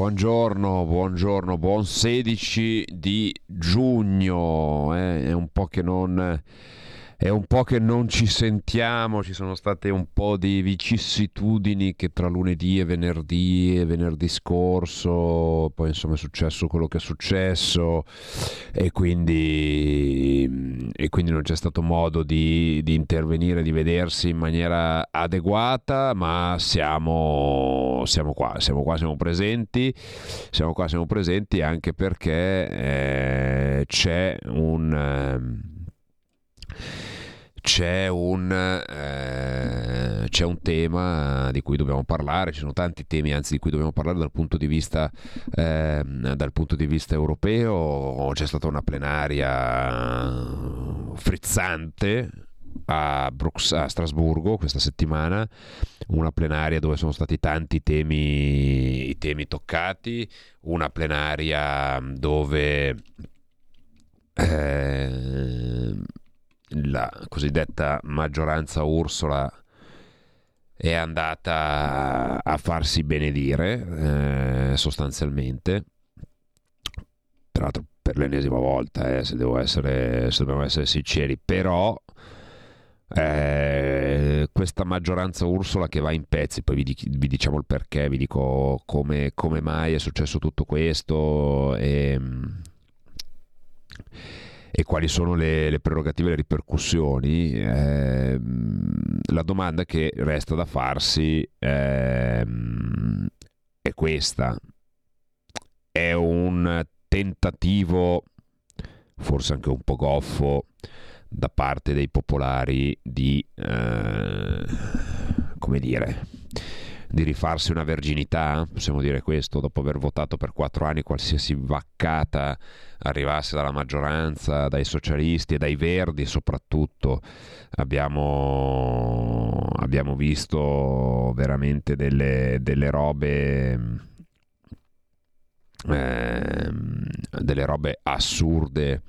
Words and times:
Buongiorno, 0.00 0.86
buongiorno, 0.86 1.58
buon 1.58 1.84
16 1.84 2.86
di 2.90 3.34
giugno. 3.44 4.96
Eh? 4.96 5.26
È 5.26 5.32
un 5.32 5.48
po' 5.52 5.66
che 5.66 5.82
non 5.82 6.42
è 7.22 7.28
un 7.28 7.44
po' 7.44 7.64
che 7.64 7.78
non 7.78 8.08
ci 8.08 8.24
sentiamo, 8.24 9.22
ci 9.22 9.34
sono 9.34 9.54
state 9.54 9.90
un 9.90 10.06
po' 10.10 10.38
di 10.38 10.62
vicissitudini 10.62 11.94
che 11.94 12.14
tra 12.14 12.28
lunedì 12.28 12.80
e 12.80 12.86
venerdì 12.86 13.78
e 13.78 13.84
venerdì 13.84 14.26
scorso, 14.26 15.70
poi 15.74 15.88
insomma 15.88 16.14
è 16.14 16.16
successo 16.16 16.66
quello 16.66 16.88
che 16.88 16.96
è 16.96 17.00
successo 17.00 18.04
e 18.72 18.90
quindi, 18.90 20.88
e 20.96 21.10
quindi 21.10 21.30
non 21.30 21.42
c'è 21.42 21.56
stato 21.56 21.82
modo 21.82 22.22
di, 22.22 22.80
di, 22.82 22.94
intervenire, 22.94 23.60
di 23.60 23.70
vedersi 23.70 24.30
in 24.30 24.38
maniera 24.38 25.06
adeguata, 25.10 26.14
ma 26.14 26.56
siamo, 26.58 28.02
siamo 28.06 28.32
qua, 28.32 28.54
siamo 28.60 28.82
qua, 28.82 28.96
siamo 28.96 29.16
presenti, 29.16 29.94
siamo 30.48 30.72
qua, 30.72 30.88
siamo 30.88 31.04
presenti 31.04 31.60
anche 31.60 31.92
perché 31.92 32.68
eh, 32.70 33.84
c'è 33.84 34.38
un... 34.46 34.94
Eh, 34.94 35.68
c'è 37.60 38.08
un, 38.08 38.50
eh, 38.52 40.26
c'è 40.28 40.44
un, 40.44 40.60
tema 40.62 41.50
di 41.52 41.62
cui 41.62 41.76
dobbiamo 41.76 42.04
parlare, 42.04 42.52
ci 42.52 42.60
sono 42.60 42.72
tanti 42.72 43.06
temi 43.06 43.32
anzi 43.32 43.54
di 43.54 43.58
cui 43.58 43.70
dobbiamo 43.70 43.92
parlare 43.92 44.18
dal 44.18 44.30
punto 44.30 44.56
di 44.56 44.66
vista, 44.66 45.10
eh, 45.54 46.02
punto 46.52 46.76
di 46.76 46.86
vista 46.86 47.14
europeo, 47.14 48.30
c'è 48.32 48.46
stata 48.46 48.66
una 48.66 48.82
plenaria 48.82 50.28
frizzante 51.14 52.30
a, 52.86 53.30
Brux- 53.32 53.72
a 53.72 53.88
Strasburgo 53.88 54.56
questa 54.56 54.78
settimana, 54.78 55.48
una 56.08 56.30
plenaria 56.32 56.80
dove 56.80 56.96
sono 56.96 57.12
stati 57.12 57.38
tanti 57.38 57.82
temi, 57.82 59.16
temi 59.18 59.46
toccati, 59.46 60.28
una 60.62 60.90
plenaria 60.90 62.00
dove... 62.00 62.96
Eh, 64.32 65.94
la 66.70 67.10
cosiddetta 67.28 68.00
maggioranza 68.04 68.82
Ursula 68.82 69.52
è 70.74 70.92
andata 70.94 72.40
a 72.42 72.56
farsi 72.56 73.04
benedire 73.04 74.72
eh, 74.72 74.76
sostanzialmente. 74.76 75.84
Tra 77.52 77.64
l'altro 77.64 77.84
per 78.00 78.16
l'ennesima 78.16 78.58
volta 78.58 79.18
eh, 79.18 79.24
se, 79.24 79.36
essere, 79.58 80.30
se 80.30 80.38
dobbiamo 80.38 80.62
essere 80.62 80.86
sinceri 80.86 81.38
però 81.38 81.94
eh, 83.12 84.48
questa 84.52 84.84
maggioranza 84.84 85.44
Ursula 85.44 85.88
che 85.88 86.00
va 86.00 86.12
in 86.12 86.24
pezzi, 86.28 86.62
poi 86.62 86.76
vi, 86.76 86.96
vi 87.10 87.26
diciamo 87.26 87.58
il 87.58 87.64
perché, 87.66 88.08
vi 88.08 88.16
dico 88.16 88.80
come, 88.86 89.32
come, 89.34 89.60
mai 89.60 89.94
è 89.94 89.98
successo 89.98 90.38
tutto 90.38 90.64
questo 90.64 91.74
e, 91.76 92.20
e 94.70 94.84
quali 94.84 95.08
sono 95.08 95.34
le, 95.34 95.68
le 95.70 95.80
prerogative 95.80 96.28
e 96.28 96.30
le 96.30 96.36
ripercussioni, 96.36 97.52
eh, 97.52 98.40
la 99.32 99.42
domanda 99.42 99.84
che 99.84 100.12
resta 100.16 100.54
da 100.54 100.64
farsi 100.64 101.48
eh, 101.58 102.46
è 103.80 103.94
questa. 103.94 104.56
È 105.90 106.12
un 106.12 106.84
tentativo, 107.08 108.24
forse 109.16 109.54
anche 109.54 109.68
un 109.70 109.80
po' 109.82 109.96
goffo, 109.96 110.66
da 111.28 111.48
parte 111.48 111.92
dei 111.92 112.08
popolari 112.08 112.96
di, 113.02 113.44
eh, 113.54 114.64
come 115.58 115.78
dire, 115.78 116.26
di 117.10 117.24
rifarsi 117.24 117.72
una 117.72 117.82
verginità, 117.82 118.66
possiamo 118.72 119.00
dire 119.00 119.20
questo, 119.20 119.58
dopo 119.60 119.80
aver 119.80 119.98
votato 119.98 120.36
per 120.36 120.52
quattro 120.52 120.84
anni 120.84 121.02
qualsiasi 121.02 121.56
vaccata 121.58 122.56
arrivasse 122.98 123.56
dalla 123.56 123.72
maggioranza, 123.72 124.68
dai 124.68 124.84
socialisti 124.84 125.54
e 125.54 125.58
dai 125.58 125.74
verdi 125.74 126.24
soprattutto, 126.24 127.20
abbiamo, 127.76 129.68
abbiamo 129.76 130.14
visto 130.14 131.32
veramente 131.34 131.96
delle, 131.96 132.58
delle 132.60 132.90
robe... 132.90 134.08
Eh, 135.88 136.70
delle 137.40 137.64
robe 137.64 138.00
assurde 138.02 139.00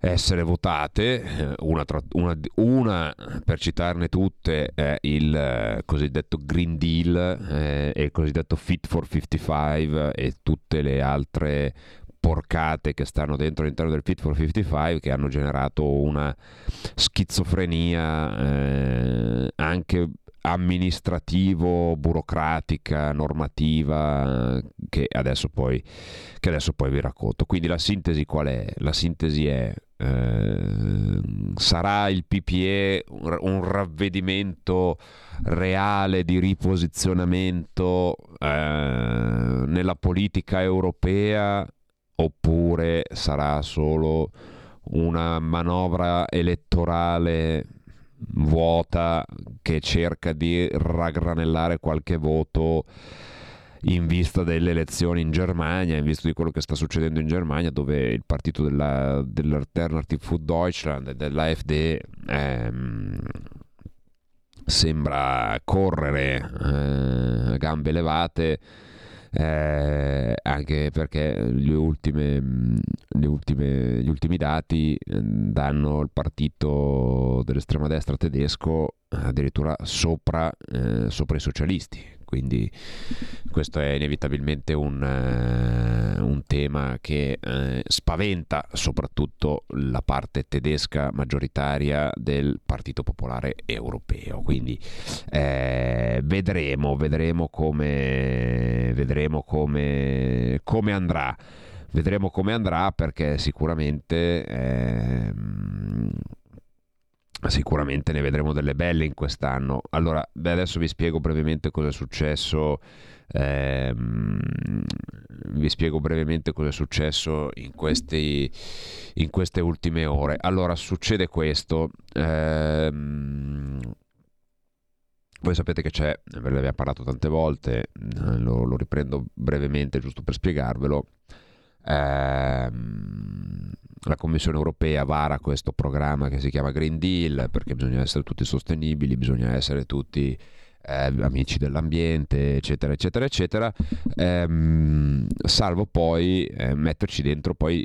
essere 0.00 0.42
votate, 0.42 1.22
eh, 1.22 1.54
una, 1.58 1.84
tra, 1.84 2.00
una, 2.12 2.38
una, 2.56 3.14
per 3.44 3.58
citarne 3.58 4.08
tutte 4.08 4.70
è 4.74 4.96
il 5.02 5.34
eh, 5.34 5.82
cosiddetto 5.84 6.38
Green 6.40 6.78
Deal 6.78 7.16
eh, 7.50 7.92
e 7.94 8.02
il 8.04 8.10
cosiddetto 8.12 8.54
Fit 8.54 8.86
for 8.86 9.08
55 9.08 10.12
e 10.12 10.34
tutte 10.42 10.82
le 10.82 11.02
altre 11.02 11.74
porcate 12.20 12.94
che 12.94 13.04
stanno 13.04 13.36
dentro 13.36 13.64
all'interno 13.64 13.90
del 13.90 14.02
Fit 14.04 14.20
for 14.20 14.36
55 14.36 15.00
che 15.00 15.10
hanno 15.10 15.28
generato 15.28 15.90
una 15.90 16.34
schizofrenia 16.94 18.38
eh, 18.38 19.52
anche 19.56 20.08
amministrativo, 20.40 21.96
burocratica, 21.96 23.12
normativa 23.12 24.60
che 24.88 25.06
adesso, 25.10 25.48
poi, 25.48 25.82
che 26.38 26.48
adesso 26.48 26.72
poi 26.72 26.90
vi 26.90 27.00
racconto. 27.00 27.44
Quindi 27.44 27.66
la 27.66 27.78
sintesi 27.78 28.24
qual 28.24 28.46
è? 28.46 28.66
La 28.76 28.92
sintesi 28.92 29.46
è 29.46 29.74
eh, 29.98 31.20
sarà 31.56 32.08
il 32.08 32.24
PPE 32.24 33.04
un, 33.08 33.36
un, 33.40 33.64
ravvedimento 33.64 34.96
reale 35.42 36.22
di 36.24 36.38
riposizionamento 36.38 38.16
eh, 38.38 38.46
nella 39.66 39.96
politica 39.96 40.62
europea 40.62 41.66
oppure 42.14 43.04
sarà 43.12 43.60
solo 43.62 44.30
una 44.90 45.40
manovra 45.40 46.28
elettorale 46.28 47.64
vuota 48.34 49.24
che 49.62 49.80
cerca 49.80 50.32
di 50.32 50.68
raggranellare 50.72 51.78
qualche 51.78 52.16
voto 52.16 52.84
in 53.82 54.06
vista 54.06 54.42
delle 54.42 54.70
elezioni 54.70 55.20
in 55.20 55.30
Germania, 55.30 55.96
in 55.96 56.04
vista 56.04 56.26
di 56.26 56.34
quello 56.34 56.50
che 56.50 56.60
sta 56.60 56.74
succedendo 56.74 57.20
in 57.20 57.26
Germania, 57.26 57.70
dove 57.70 58.08
il 58.08 58.22
partito 58.26 58.62
della, 58.62 59.22
dell'Alternative 59.26 60.22
Food 60.22 60.42
Deutschland 60.42 61.08
e 61.08 61.14
dell'AfD 61.14 61.98
ehm, 62.26 63.20
sembra 64.64 65.58
correre 65.64 66.36
eh, 66.36 67.54
a 67.54 67.56
gambe 67.56 67.92
levate. 67.92 68.58
Eh, 69.30 70.34
anche 70.42 70.88
perché 70.90 71.38
le 71.38 71.74
ultime, 71.74 72.42
le 73.08 73.26
ultime, 73.26 74.02
gli 74.02 74.08
ultimi 74.08 74.38
dati 74.38 74.96
eh, 74.96 75.20
danno 75.20 76.00
il 76.00 76.08
partito 76.10 77.42
dell'estrema 77.44 77.88
destra 77.88 78.16
tedesco 78.16 78.94
addirittura 79.08 79.76
sopra, 79.82 80.50
eh, 80.72 81.10
sopra 81.10 81.36
i 81.36 81.40
socialisti 81.40 82.17
quindi 82.28 82.70
questo 83.50 83.80
è 83.80 83.92
inevitabilmente 83.92 84.74
un, 84.74 85.00
uh, 85.00 86.22
un 86.22 86.42
tema 86.46 86.98
che 87.00 87.38
uh, 87.42 87.80
spaventa 87.86 88.66
soprattutto 88.74 89.64
la 89.68 90.02
parte 90.02 90.44
tedesca 90.46 91.08
maggioritaria 91.10 92.12
del 92.14 92.60
Partito 92.64 93.02
Popolare 93.02 93.54
Europeo. 93.64 94.42
Quindi 94.42 94.78
eh, 95.30 96.20
vedremo, 96.22 96.96
vedremo, 96.96 97.48
come, 97.48 98.92
vedremo 98.94 99.42
come, 99.42 100.60
come 100.64 100.92
andrà 100.92 101.34
vedremo 101.90 102.28
come 102.28 102.52
andrà 102.52 102.92
perché 102.92 103.38
sicuramente 103.38 104.44
eh, 104.44 105.32
sicuramente 107.46 108.12
ne 108.12 108.20
vedremo 108.20 108.52
delle 108.52 108.74
belle 108.74 109.04
in 109.04 109.14
quest'anno. 109.14 109.80
Allora, 109.90 110.26
beh, 110.32 110.52
adesso 110.52 110.78
vi 110.78 110.88
spiego 110.88 111.20
brevemente 111.20 111.70
cosa 111.70 111.88
è 111.88 111.92
successo. 111.92 112.80
Ehm, 113.30 114.40
vi 115.50 115.68
spiego 115.68 116.00
brevemente 116.00 116.52
cosa 116.52 116.68
è 116.68 116.72
successo 116.72 117.50
in, 117.54 117.74
questi, 117.74 118.50
in 119.14 119.30
queste 119.30 119.60
ultime 119.60 120.06
ore. 120.06 120.36
Allora, 120.40 120.74
succede 120.74 121.28
questo. 121.28 121.90
Ehm, 122.14 123.78
voi 125.40 125.54
sapete 125.54 125.82
che 125.82 125.90
c'è, 125.90 126.18
ve 126.40 126.50
ne 126.50 126.72
parlato 126.72 127.04
tante 127.04 127.28
volte, 127.28 127.90
lo, 128.38 128.64
lo 128.64 128.76
riprendo 128.76 129.24
brevemente 129.32 130.00
giusto 130.00 130.22
per 130.22 130.34
spiegarvelo. 130.34 131.06
Ehm, 131.84 133.67
la 134.02 134.16
Commissione 134.16 134.56
europea 134.58 135.04
vara 135.04 135.38
questo 135.38 135.72
programma 135.72 136.28
che 136.28 136.38
si 136.38 136.50
chiama 136.50 136.70
Green 136.70 136.98
Deal 136.98 137.48
perché 137.50 137.74
bisogna 137.74 138.00
essere 138.00 138.24
tutti 138.24 138.44
sostenibili, 138.44 139.16
bisogna 139.16 139.54
essere 139.54 139.84
tutti 139.84 140.36
eh, 140.88 141.12
amici 141.20 141.58
dell'ambiente, 141.58 142.56
eccetera, 142.56 142.92
eccetera, 142.92 143.24
eccetera, 143.24 143.72
ehm, 144.14 145.26
salvo 145.44 145.86
poi 145.86 146.44
eh, 146.46 146.74
metterci 146.74 147.22
dentro 147.22 147.54
poi 147.54 147.84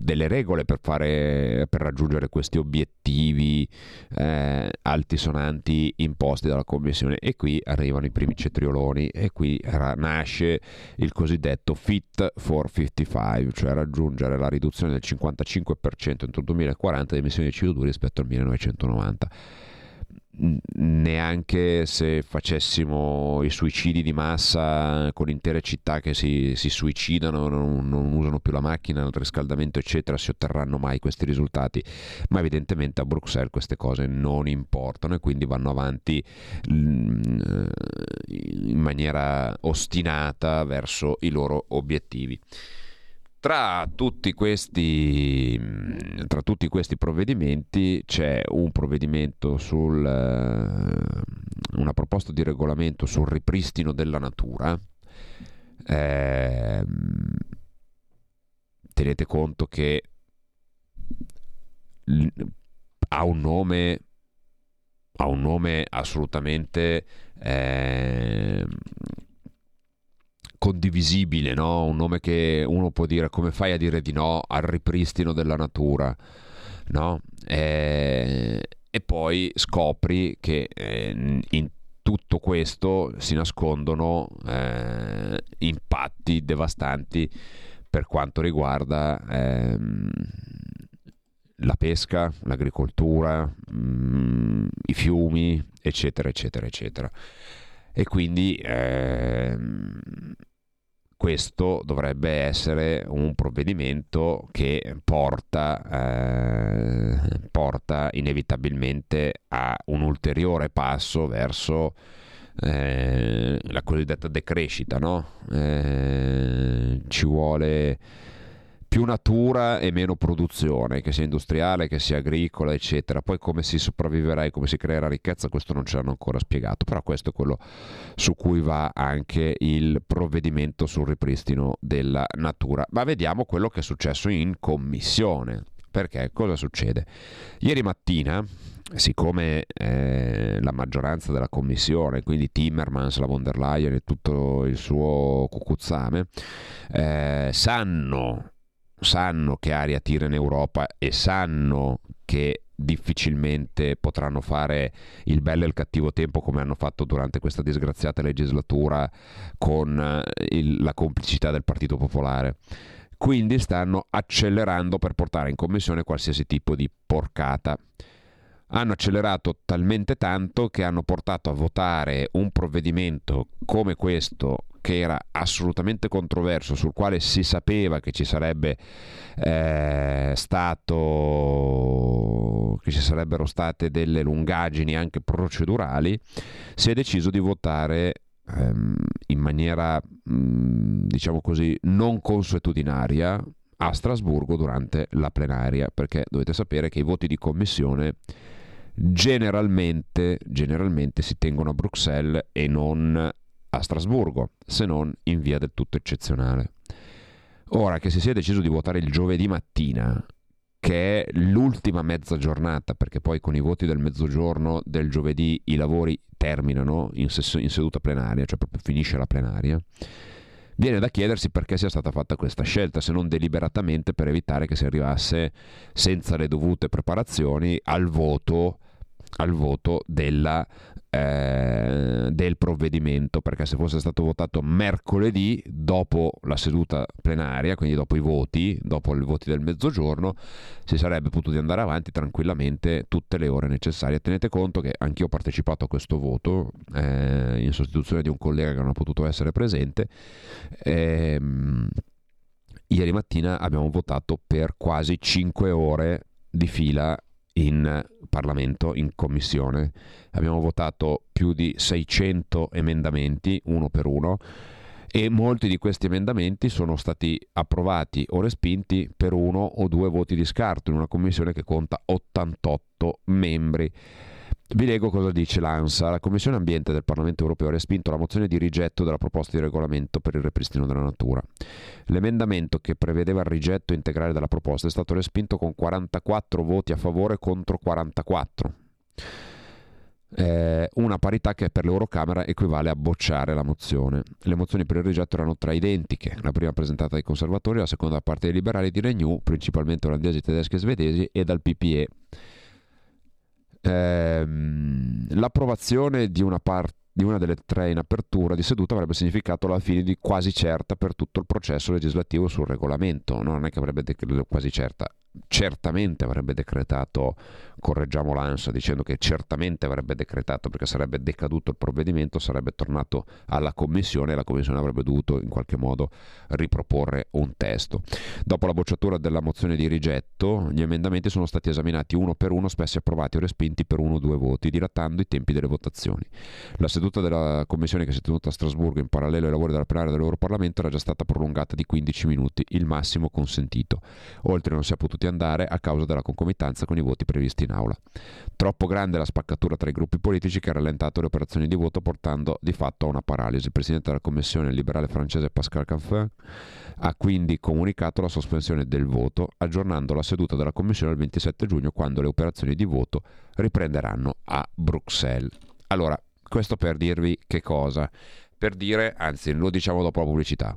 delle 0.00 0.28
regole 0.28 0.64
per, 0.64 0.78
fare, 0.80 1.66
per 1.68 1.82
raggiungere 1.82 2.28
questi 2.28 2.58
obiettivi 2.58 3.68
eh, 4.16 4.70
altisonanti 4.82 5.92
imposti 5.96 6.48
dalla 6.48 6.64
Commissione. 6.64 7.18
E 7.18 7.36
qui 7.36 7.60
arrivano 7.62 8.06
i 8.06 8.10
primi 8.10 8.34
cetrioloni 8.34 9.08
e 9.08 9.30
qui 9.32 9.60
nasce 9.96 10.60
il 10.96 11.12
cosiddetto 11.12 11.74
Fit 11.74 12.32
for 12.36 12.70
55, 12.70 13.52
cioè 13.52 13.72
raggiungere 13.72 14.38
la 14.38 14.48
riduzione 14.48 14.92
del 14.92 15.02
55% 15.04 16.00
entro 16.04 16.40
il 16.40 16.44
2040 16.44 17.14
di 17.14 17.20
emissioni 17.20 17.50
di 17.50 17.56
CO2 17.56 17.82
rispetto 17.82 18.20
al 18.20 18.26
1990 18.28 19.28
neanche 20.74 21.84
se 21.84 22.22
facessimo 22.22 23.42
i 23.42 23.50
suicidi 23.50 24.02
di 24.02 24.12
massa 24.12 25.10
con 25.12 25.28
intere 25.28 25.60
città 25.60 26.00
che 26.00 26.14
si, 26.14 26.54
si 26.56 26.70
suicidano, 26.70 27.48
non, 27.48 27.88
non, 27.88 28.12
usano 28.12 28.40
più 28.40 28.52
la 28.52 28.60
macchina, 28.60 29.02
il 29.02 29.10
riscaldamento 29.12 29.78
eccetera, 29.78 30.16
si 30.16 30.30
otterranno 30.30 30.78
mai 30.78 30.98
questi 30.98 31.24
risultati, 31.24 31.82
ma 32.30 32.40
evidentemente 32.40 33.00
a 33.00 33.04
Bruxelles 33.04 33.50
queste 33.50 33.76
cose 33.76 34.06
non 34.06 34.48
importano 34.48 35.14
e 35.14 35.18
quindi 35.18 35.44
vanno 35.44 35.70
avanti 35.70 36.22
mm, 36.72 37.20
in 38.28 38.78
maniera 38.78 39.54
ostinata 39.60 40.64
verso 40.64 41.16
i 41.20 41.30
loro 41.30 41.66
obiettivi. 41.68 42.38
Tra 43.40 43.88
tutti, 43.94 44.34
questi, 44.34 45.58
mm, 45.58 46.26
tra 46.26 46.42
tutti 46.42 46.68
questi 46.68 46.98
provvedimenti 46.98 48.02
c'è 48.04 48.42
un 48.50 48.70
provvedimento 48.70 49.56
sul, 49.56 49.96
uh, 49.96 51.80
una 51.80 51.92
proposta 51.94 52.32
di 52.32 52.42
regolamento 52.42 53.06
sul 53.06 53.26
ripristino 53.26 53.92
della 53.92 54.18
natura. 54.18 54.78
Eh, 55.86 56.84
tenete 58.92 59.24
conto 59.24 59.66
che 59.66 60.02
ha 63.08 63.24
un 63.24 63.40
nome, 63.40 64.00
ha 65.16 65.26
un 65.26 65.40
nome 65.40 65.86
assolutamente 65.88 67.06
eh, 67.38 68.66
condivisibile, 70.60 71.54
no? 71.54 71.86
un 71.86 71.96
nome 71.96 72.20
che 72.20 72.62
uno 72.66 72.90
può 72.90 73.06
dire 73.06 73.30
come 73.30 73.50
fai 73.50 73.72
a 73.72 73.78
dire 73.78 74.02
di 74.02 74.12
no 74.12 74.42
al 74.46 74.60
ripristino 74.60 75.32
della 75.32 75.56
natura, 75.56 76.14
no? 76.88 77.20
e, 77.46 78.68
e 78.90 79.00
poi 79.00 79.50
scopri 79.54 80.36
che 80.38 80.68
eh, 80.70 81.40
in 81.48 81.68
tutto 82.02 82.38
questo 82.38 83.14
si 83.16 83.34
nascondono 83.34 84.28
eh, 84.46 85.42
impatti 85.58 86.44
devastanti 86.44 87.30
per 87.88 88.04
quanto 88.04 88.42
riguarda 88.42 89.18
ehm, 89.30 90.10
la 91.62 91.74
pesca, 91.76 92.30
l'agricoltura, 92.42 93.46
mh, 93.46 93.76
mm, 93.76 94.66
i 94.88 94.92
fiumi, 94.92 95.64
eccetera, 95.80 96.28
eccetera, 96.28 96.66
eccetera. 96.66 97.10
E 97.92 98.04
quindi 98.04 98.60
ehm, 98.62 100.00
questo 101.20 101.82
dovrebbe 101.84 102.30
essere 102.30 103.04
un 103.06 103.34
provvedimento 103.34 104.48
che 104.52 104.96
porta, 105.04 105.82
eh, 107.12 107.40
porta 107.50 108.08
inevitabilmente 108.12 109.42
a 109.48 109.76
un 109.88 110.00
ulteriore 110.00 110.70
passo 110.70 111.26
verso 111.26 111.92
eh, 112.62 113.58
la 113.60 113.82
cosiddetta 113.82 114.28
decrescita. 114.28 114.96
No? 114.96 115.32
Eh, 115.52 117.02
ci 117.08 117.26
vuole 117.26 117.98
più 118.90 119.04
natura 119.04 119.78
e 119.78 119.92
meno 119.92 120.16
produzione, 120.16 121.00
che 121.00 121.12
sia 121.12 121.22
industriale, 121.22 121.86
che 121.86 122.00
sia 122.00 122.16
agricola, 122.16 122.72
eccetera. 122.72 123.22
Poi 123.22 123.38
come 123.38 123.62
si 123.62 123.78
sopravviverà 123.78 124.42
e 124.42 124.50
come 124.50 124.66
si 124.66 124.76
creerà 124.76 125.06
ricchezza, 125.06 125.48
questo 125.48 125.72
non 125.72 125.84
ce 125.84 125.94
l'hanno 125.94 126.10
ancora 126.10 126.40
spiegato, 126.40 126.84
però 126.84 127.00
questo 127.00 127.30
è 127.30 127.32
quello 127.32 127.56
su 128.16 128.34
cui 128.34 128.60
va 128.60 128.90
anche 128.92 129.54
il 129.60 130.02
provvedimento 130.04 130.86
sul 130.86 131.06
ripristino 131.06 131.76
della 131.78 132.26
natura. 132.36 132.84
Ma 132.90 133.04
vediamo 133.04 133.44
quello 133.44 133.68
che 133.68 133.78
è 133.78 133.82
successo 133.84 134.28
in 134.28 134.56
commissione. 134.58 135.62
Perché 135.88 136.30
cosa 136.32 136.56
succede? 136.56 137.06
Ieri 137.60 137.82
mattina 137.82 138.44
siccome 138.92 139.66
eh, 139.72 140.58
la 140.60 140.72
maggioranza 140.72 141.30
della 141.30 141.48
commissione, 141.48 142.24
quindi 142.24 142.50
Timmermans, 142.50 143.18
la 143.18 143.26
von 143.26 143.44
der 143.44 143.56
Leyen 143.56 143.92
e 143.92 144.00
tutto 144.00 144.64
il 144.64 144.76
suo 144.76 145.46
cucuzzame, 145.48 146.26
eh, 146.90 147.50
sanno 147.52 148.50
sanno 149.00 149.56
che 149.56 149.72
aria 149.72 150.00
tira 150.00 150.26
in 150.26 150.34
Europa 150.34 150.86
e 150.98 151.12
sanno 151.12 152.00
che 152.24 152.62
difficilmente 152.74 153.96
potranno 153.96 154.40
fare 154.40 154.92
il 155.24 155.42
bello 155.42 155.64
e 155.64 155.66
il 155.66 155.74
cattivo 155.74 156.12
tempo 156.12 156.40
come 156.40 156.60
hanno 156.60 156.74
fatto 156.74 157.04
durante 157.04 157.38
questa 157.38 157.62
disgraziata 157.62 158.22
legislatura 158.22 159.10
con 159.58 159.98
eh, 159.98 160.56
il, 160.56 160.82
la 160.82 160.94
complicità 160.94 161.50
del 161.50 161.64
Partito 161.64 161.96
Popolare. 161.96 162.56
Quindi 163.16 163.58
stanno 163.58 164.06
accelerando 164.08 164.98
per 164.98 165.12
portare 165.12 165.50
in 165.50 165.56
commissione 165.56 166.04
qualsiasi 166.04 166.46
tipo 166.46 166.74
di 166.74 166.90
porcata. 167.06 167.76
Hanno 168.72 168.92
accelerato 168.92 169.58
talmente 169.64 170.14
tanto 170.16 170.68
che 170.68 170.84
hanno 170.84 171.02
portato 171.02 171.50
a 171.50 171.54
votare 171.54 172.28
un 172.32 172.50
provvedimento 172.50 173.48
come 173.64 173.96
questo 173.96 174.58
che 174.80 175.00
era 175.00 175.18
assolutamente 175.32 176.08
controverso, 176.08 176.74
sul 176.74 176.92
quale 176.92 177.20
si 177.20 177.42
sapeva 177.42 178.00
che 178.00 178.12
ci 178.12 178.24
sarebbe 178.24 178.76
eh, 179.36 180.32
stato 180.34 181.78
che 182.82 182.90
ci 182.90 183.00
sarebbero 183.00 183.44
state 183.46 183.90
delle 183.90 184.22
lungaggini 184.22 184.96
anche 184.96 185.20
procedurali, 185.20 186.18
si 186.74 186.90
è 186.90 186.94
deciso 186.94 187.30
di 187.30 187.38
votare 187.38 188.14
ehm, 188.48 188.96
in 189.26 189.38
maniera 189.38 190.00
mh, 190.00 191.06
diciamo 191.06 191.40
così 191.40 191.76
non 191.82 192.20
consuetudinaria 192.20 193.42
a 193.82 193.92
Strasburgo 193.92 194.56
durante 194.56 195.08
la 195.12 195.30
plenaria, 195.30 195.88
perché 195.92 196.24
dovete 196.28 196.52
sapere 196.52 196.88
che 196.88 196.98
i 196.98 197.02
voti 197.02 197.26
di 197.26 197.36
commissione 197.36 198.16
generalmente, 199.02 200.38
generalmente 200.44 201.22
si 201.22 201.38
tengono 201.38 201.70
a 201.70 201.74
Bruxelles 201.74 202.48
e 202.52 202.68
non 202.68 203.30
a 203.72 203.82
Strasburgo, 203.82 204.50
se 204.66 204.84
non 204.84 205.10
in 205.24 205.40
via 205.40 205.58
del 205.58 205.70
tutto 205.72 205.96
eccezionale. 205.96 206.72
Ora 207.70 207.98
che 207.98 208.10
si 208.10 208.20
sia 208.20 208.34
deciso 208.34 208.60
di 208.60 208.68
votare 208.68 208.98
il 208.98 209.10
giovedì 209.10 209.48
mattina, 209.48 210.22
che 210.78 211.24
è 211.24 211.30
l'ultima 211.38 212.02
mezza 212.02 212.36
giornata, 212.36 212.94
perché 212.94 213.20
poi 213.20 213.40
con 213.40 213.54
i 213.54 213.60
voti 213.60 213.86
del 213.86 213.98
mezzogiorno 213.98 214.82
del 214.84 215.08
giovedì 215.08 215.60
i 215.66 215.76
lavori 215.76 216.20
terminano 216.36 217.10
in, 217.14 217.30
sess- 217.30 217.54
in 217.54 217.70
seduta 217.70 218.00
plenaria, 218.00 218.44
cioè 218.44 218.58
proprio 218.58 218.80
finisce 218.82 219.16
la 219.16 219.26
plenaria, 219.26 219.78
viene 220.76 220.98
da 220.98 221.08
chiedersi 221.08 221.50
perché 221.50 221.78
sia 221.78 221.88
stata 221.88 222.10
fatta 222.10 222.36
questa 222.36 222.64
scelta, 222.64 223.00
se 223.00 223.12
non 223.12 223.28
deliberatamente 223.28 224.12
per 224.12 224.28
evitare 224.28 224.66
che 224.66 224.76
si 224.76 224.84
arrivasse 224.84 225.52
senza 225.92 226.36
le 226.36 226.48
dovute 226.48 226.88
preparazioni 226.88 227.80
al 227.84 228.06
voto 228.06 228.78
al 229.36 229.52
voto 229.52 230.02
della, 230.06 230.66
eh, 231.08 232.28
del 232.30 232.56
provvedimento, 232.56 233.40
perché 233.40 233.66
se 233.66 233.76
fosse 233.76 233.98
stato 233.98 234.22
votato 234.22 234.60
mercoledì 234.62 235.62
dopo 235.66 236.32
la 236.42 236.56
seduta 236.56 237.06
plenaria, 237.20 237.74
quindi 237.74 237.94
dopo 237.94 238.16
i 238.16 238.20
voti, 238.20 238.78
dopo 238.82 239.14
i 239.14 239.20
voti 239.20 239.50
del 239.50 239.60
mezzogiorno, 239.60 240.34
si 240.84 240.98
sarebbe 240.98 241.30
potuti 241.30 241.56
andare 241.56 241.80
avanti 241.80 242.10
tranquillamente 242.10 243.06
tutte 243.08 243.38
le 243.38 243.48
ore 243.48 243.68
necessarie. 243.68 244.20
Tenete 244.20 244.48
conto 244.48 244.80
che 244.80 244.92
anch'io 244.98 245.26
ho 245.26 245.28
partecipato 245.28 245.84
a 245.84 245.88
questo 245.88 246.18
voto 246.18 246.72
eh, 246.94 247.62
in 247.62 247.72
sostituzione 247.72 248.22
di 248.22 248.28
un 248.28 248.38
collega 248.38 248.70
che 248.72 248.78
non 248.78 248.88
ha 248.88 248.92
potuto 248.92 249.26
essere 249.26 249.52
presente. 249.52 250.08
Ehm, 250.82 251.88
ieri 252.88 253.12
mattina 253.12 253.58
abbiamo 253.58 253.88
votato 253.90 254.38
per 254.44 254.74
quasi 254.76 255.16
5 255.18 255.70
ore 255.70 256.26
di 256.50 256.66
fila 256.66 257.16
in 257.54 258.04
Parlamento, 258.28 258.94
in 258.94 259.10
commissione. 259.14 259.92
Abbiamo 260.32 260.60
votato 260.60 261.22
più 261.32 261.52
di 261.52 261.74
600 261.76 262.70
emendamenti, 262.72 263.60
uno 263.64 263.88
per 263.88 264.06
uno, 264.06 264.38
e 265.12 265.28
molti 265.28 265.66
di 265.66 265.76
questi 265.76 266.06
emendamenti 266.06 266.68
sono 266.68 266.94
stati 266.94 267.38
approvati 267.54 268.24
o 268.30 268.40
respinti 268.40 269.10
per 269.14 269.32
uno 269.32 269.58
o 269.58 269.88
due 269.88 270.08
voti 270.08 270.36
di 270.36 270.44
scarto 270.44 270.90
in 270.90 270.96
una 270.96 271.08
commissione 271.08 271.52
che 271.52 271.64
conta 271.64 272.00
88 272.04 273.20
membri. 273.24 273.90
Vi 274.72 274.86
leggo 274.86 275.10
cosa 275.10 275.32
dice 275.32 275.58
l'ANSA. 275.58 276.10
La 276.10 276.20
Commissione 276.20 276.56
Ambiente 276.56 276.92
del 276.92 277.02
Parlamento 277.02 277.42
Europeo 277.42 277.68
ha 277.68 277.72
respinto 277.72 278.12
la 278.12 278.16
mozione 278.16 278.46
di 278.46 278.56
rigetto 278.56 279.02
della 279.02 279.18
proposta 279.18 279.56
di 279.56 279.62
regolamento 279.64 280.20
per 280.20 280.36
il 280.36 280.42
ripristino 280.42 280.86
della 280.86 281.02
natura. 281.02 281.42
L'emendamento 282.06 282.78
che 282.78 282.94
prevedeva 282.94 283.40
il 283.40 283.46
rigetto 283.46 283.94
integrale 283.94 284.32
della 284.32 284.46
proposta 284.46 284.86
è 284.86 284.90
stato 284.90 285.12
respinto 285.12 285.58
con 285.58 285.74
44 285.74 286.62
voti 286.62 286.92
a 286.92 286.96
favore 286.96 287.36
contro 287.38 287.78
44. 287.82 288.72
Eh, 290.36 290.88
una 290.94 291.18
parità 291.18 291.54
che 291.54 291.68
per 291.70 291.84
l'Eurocamera 291.84 292.46
equivale 292.46 292.90
a 292.90 292.94
bocciare 292.94 293.54
la 293.54 293.64
mozione. 293.64 294.22
Le 294.42 294.54
mozioni 294.54 294.86
per 294.86 294.98
il 294.98 295.02
rigetto 295.02 295.34
erano 295.34 295.56
tre 295.58 295.74
identiche, 295.74 296.36
la 296.42 296.52
prima 296.52 296.72
presentata 296.72 297.14
dai 297.14 297.24
conservatori, 297.24 297.80
la 297.80 297.86
seconda 297.86 298.14
da 298.14 298.20
parte 298.20 298.46
dei 298.46 298.54
liberali 298.54 298.92
di 298.92 299.00
Renew, 299.00 299.40
principalmente 299.42 300.06
olandesi, 300.06 300.40
tedeschi 300.40 300.76
e 300.76 300.78
svedesi, 300.78 301.28
e 301.32 301.42
dal 301.42 301.60
PPE 301.60 302.06
ehm, 303.80 305.26
l'approvazione 305.38 306.30
di 306.30 306.42
una, 306.42 306.58
part- 306.58 306.96
di 307.12 307.24
una 307.24 307.38
delle 307.38 307.56
tre 307.64 307.90
in 307.90 307.98
apertura 307.98 308.54
di 308.54 308.62
seduta 308.62 308.94
avrebbe 308.94 309.14
significato 309.14 309.66
la 309.66 309.80
fine 309.80 310.02
di 310.02 310.16
quasi 310.20 310.52
certa 310.52 310.96
per 310.96 311.14
tutto 311.14 311.40
il 311.40 311.46
processo 311.46 311.92
legislativo 311.92 312.48
sul 312.48 312.66
regolamento, 312.66 313.42
non 313.42 313.64
è 313.64 313.70
che 313.70 313.78
avrebbe 313.78 314.02
quasi 314.48 314.70
certa, 314.70 315.06
certamente 315.46 316.24
avrebbe 316.24 316.54
decretato, 316.54 317.36
correggiamo 317.78 318.34
l'ANSA 318.34 318.70
dicendo 318.72 319.02
che 319.02 319.16
certamente 319.18 319.86
avrebbe 319.86 320.14
decretato 320.14 320.68
perché 320.68 320.86
sarebbe 320.86 321.22
decaduto 321.22 321.70
il 321.70 321.76
provvedimento, 321.76 322.38
sarebbe 322.38 322.72
tornato 322.74 323.26
alla 323.46 323.72
Commissione 323.72 324.32
e 324.32 324.34
la 324.34 324.44
Commissione 324.44 324.78
avrebbe 324.78 325.02
dovuto 325.02 325.40
in 325.40 325.48
qualche 325.48 325.76
modo 325.76 326.10
riproporre 326.48 327.28
un 327.32 327.54
testo. 327.56 328.02
Dopo 328.44 328.66
la 328.66 328.74
bocciatura 328.74 329.18
della 329.18 329.40
mozione 329.40 329.76
di 329.76 329.86
rigetto, 329.86 330.70
gli 330.72 330.82
emendamenti 330.82 331.30
sono 331.30 331.46
stati 331.46 331.68
esaminati 331.68 332.16
uno 332.16 332.34
per 332.34 332.50
uno, 332.50 332.68
spesso 332.68 332.98
approvati 332.98 333.36
o 333.36 333.40
respinti 333.40 333.84
per 333.84 333.98
uno 333.98 334.14
o 334.14 334.18
due 334.18 334.36
voti, 334.36 334.68
dilatando 334.70 335.22
i 335.22 335.28
tempi 335.28 335.52
delle 335.52 335.68
votazioni. 335.68 336.24
La 336.76 336.88
seduta 336.88 337.20
della 337.20 337.64
Commissione 337.66 338.04
che 338.04 338.12
si 338.12 338.18
è 338.18 338.20
tenuta 338.20 338.48
a 338.48 338.52
Strasburgo 338.52 339.00
in 339.00 339.08
parallelo 339.08 339.46
ai 339.46 339.52
lavori 339.52 339.72
della 339.72 339.84
plenaria 339.84 340.12
dell'Europarlamento 340.12 340.80
era 340.80 340.90
già 340.90 340.98
stata 340.98 341.24
prolungata 341.24 341.74
di 341.74 341.84
15 341.84 342.26
minuti, 342.26 342.64
il 342.70 342.84
massimo 342.84 343.30
consentito. 343.30 344.00
Oltre 344.42 344.74
non 344.74 344.84
si 344.84 344.92
è 344.92 344.96
potuto 344.96 345.19
potuti 345.20 345.26
andare 345.26 345.66
a 345.66 345.78
causa 345.78 346.06
della 346.06 346.22
concomitanza 346.22 346.86
con 346.86 346.96
i 346.96 347.02
voti 347.02 347.24
previsti 347.24 347.64
in 347.64 347.72
aula. 347.72 347.94
Troppo 348.56 348.86
grande 348.86 349.18
la 349.18 349.24
spaccatura 349.24 349.76
tra 349.76 349.90
i 349.90 349.92
gruppi 349.92 350.18
politici 350.18 350.60
che 350.60 350.70
ha 350.70 350.72
rallentato 350.72 351.20
le 351.20 351.26
operazioni 351.26 351.68
di 351.68 351.74
voto 351.74 352.00
portando 352.00 352.58
di 352.60 352.72
fatto 352.72 353.06
a 353.06 353.10
una 353.10 353.20
paralisi. 353.20 353.66
Il 353.66 353.72
presidente 353.72 354.08
della 354.08 354.20
commissione 354.20 354.72
liberale 354.72 355.08
francese 355.08 355.50
Pascal 355.50 355.84
Canfin 355.84 356.28
ha 357.02 357.14
quindi 357.16 357.58
comunicato 357.60 358.22
la 358.22 358.28
sospensione 358.28 358.86
del 358.86 359.04
voto, 359.04 359.48
aggiornando 359.58 360.14
la 360.14 360.22
seduta 360.22 360.56
della 360.56 360.72
commissione 360.72 361.12
il 361.12 361.18
27 361.18 361.66
giugno 361.66 361.90
quando 361.90 362.22
le 362.22 362.28
operazioni 362.28 362.74
di 362.74 362.84
voto 362.84 363.22
riprenderanno 363.56 364.36
a 364.44 364.66
Bruxelles. 364.74 365.50
Allora, 365.88 366.20
questo 366.42 366.76
per 366.76 366.96
dirvi 366.96 367.38
che 367.46 367.60
cosa? 367.60 368.10
Per 368.56 368.74
dire, 368.74 369.14
anzi 369.16 369.52
lo 369.52 369.70
diciamo 369.70 370.02
dopo 370.02 370.20
la 370.20 370.26
pubblicità. 370.26 370.76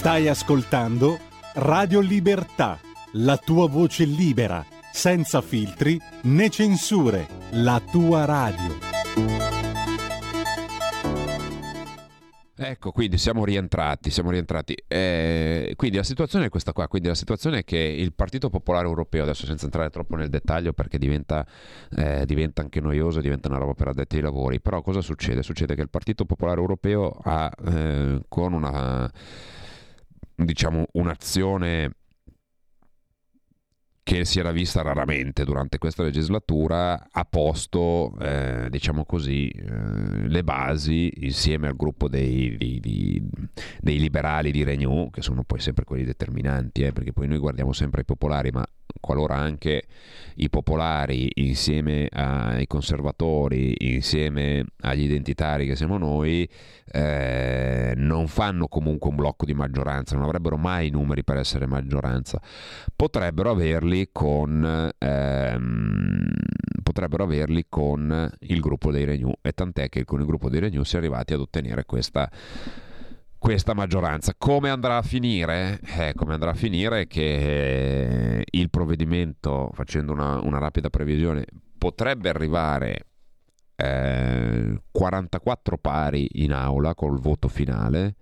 Stai 0.00 0.28
ascoltando 0.28 1.18
Radio 1.56 2.00
Libertà, 2.00 2.80
la 3.12 3.36
tua 3.36 3.68
voce 3.68 4.06
libera, 4.06 4.64
senza 4.90 5.42
filtri 5.42 6.00
né 6.22 6.48
censure, 6.48 7.26
la 7.50 7.82
tua 7.92 8.24
radio. 8.24 8.78
Ecco, 12.56 12.92
quindi 12.92 13.18
siamo 13.18 13.44
rientrati, 13.44 14.08
siamo 14.08 14.30
rientrati. 14.30 14.74
Eh, 14.88 15.74
quindi 15.76 15.98
la 15.98 16.02
situazione 16.02 16.46
è 16.46 16.48
questa 16.48 16.72
qua, 16.72 16.88
quindi 16.88 17.08
la 17.08 17.14
situazione 17.14 17.58
è 17.58 17.64
che 17.64 17.76
il 17.76 18.14
Partito 18.14 18.48
Popolare 18.48 18.86
Europeo, 18.86 19.24
adesso 19.24 19.44
senza 19.44 19.66
entrare 19.66 19.90
troppo 19.90 20.16
nel 20.16 20.30
dettaglio 20.30 20.72
perché 20.72 20.96
diventa, 20.96 21.46
eh, 21.94 22.24
diventa 22.24 22.62
anche 22.62 22.80
noioso, 22.80 23.20
diventa 23.20 23.48
una 23.48 23.58
roba 23.58 23.74
per 23.74 23.88
addetti 23.88 24.16
ai 24.16 24.22
lavori, 24.22 24.62
però 24.62 24.80
cosa 24.80 25.02
succede? 25.02 25.42
Succede 25.42 25.74
che 25.74 25.82
il 25.82 25.90
Partito 25.90 26.24
Popolare 26.24 26.58
Europeo 26.58 27.10
ha 27.22 27.52
eh, 27.66 28.22
con 28.28 28.54
una 28.54 29.10
diciamo, 30.44 30.86
un'azione 30.92 31.92
che 34.02 34.24
si 34.24 34.40
era 34.40 34.50
vista 34.50 34.82
raramente 34.82 35.44
durante 35.44 35.78
questa 35.78 36.02
legislatura, 36.02 37.08
ha 37.10 37.24
posto, 37.24 38.12
eh, 38.18 38.66
diciamo 38.68 39.04
così, 39.04 39.48
eh, 39.48 40.26
le 40.26 40.42
basi 40.42 41.12
insieme 41.18 41.68
al 41.68 41.76
gruppo 41.76 42.08
dei, 42.08 42.56
dei, 42.56 42.80
dei, 42.80 43.22
dei, 43.80 43.98
liberali 44.00 44.50
di 44.50 44.64
Renew, 44.64 45.10
che 45.10 45.22
sono 45.22 45.44
poi 45.44 45.60
sempre 45.60 45.84
quelli 45.84 46.04
determinanti, 46.04 46.82
eh, 46.82 46.92
perché 46.92 47.12
poi 47.12 47.28
noi 47.28 47.38
guardiamo 47.38 47.72
sempre 47.72 48.00
i 48.00 48.04
popolari, 48.04 48.50
ma 48.50 48.66
qualora 49.00 49.36
anche 49.36 49.84
i 50.36 50.48
popolari 50.48 51.30
insieme 51.34 52.08
ai 52.10 52.66
conservatori, 52.66 53.74
insieme 53.78 54.64
agli 54.80 55.02
identitari 55.02 55.66
che 55.66 55.76
siamo 55.76 55.98
noi, 55.98 56.48
eh, 56.92 57.92
non 57.96 58.26
fanno 58.26 58.66
comunque 58.68 59.10
un 59.10 59.16
blocco 59.16 59.44
di 59.44 59.54
maggioranza, 59.54 60.16
non 60.16 60.24
avrebbero 60.24 60.56
mai 60.56 60.88
i 60.88 60.90
numeri 60.90 61.24
per 61.24 61.36
essere 61.36 61.66
maggioranza, 61.66 62.40
potrebbero 62.94 63.50
averli 63.50 64.08
con, 64.12 64.90
ehm, 64.98 66.28
potrebbero 66.82 67.24
averli 67.24 67.66
con 67.68 68.30
il 68.40 68.60
gruppo 68.60 68.90
dei 68.90 69.04
Renew 69.04 69.32
e 69.42 69.52
tant'è 69.52 69.88
che 69.88 70.04
con 70.04 70.20
il 70.20 70.26
gruppo 70.26 70.48
dei 70.48 70.60
Renew 70.60 70.82
si 70.82 70.96
è 70.96 70.98
arrivati 70.98 71.34
ad 71.34 71.40
ottenere 71.40 71.84
questa 71.84 72.30
questa 73.40 73.72
maggioranza. 73.72 74.34
Come 74.36 74.68
andrà 74.68 74.98
a 74.98 75.02
finire? 75.02 75.80
Eh, 75.98 76.12
come 76.14 76.34
andrà 76.34 76.50
a 76.50 76.54
finire 76.54 77.06
che 77.06 78.44
il 78.48 78.70
provvedimento, 78.70 79.70
facendo 79.72 80.12
una, 80.12 80.38
una 80.42 80.58
rapida 80.58 80.90
previsione, 80.90 81.46
potrebbe 81.78 82.28
arrivare 82.28 83.06
eh, 83.76 84.82
44 84.92 85.78
pari 85.78 86.28
in 86.32 86.52
aula 86.52 86.94
col 86.94 87.18
voto 87.18 87.48
finale 87.48 88.14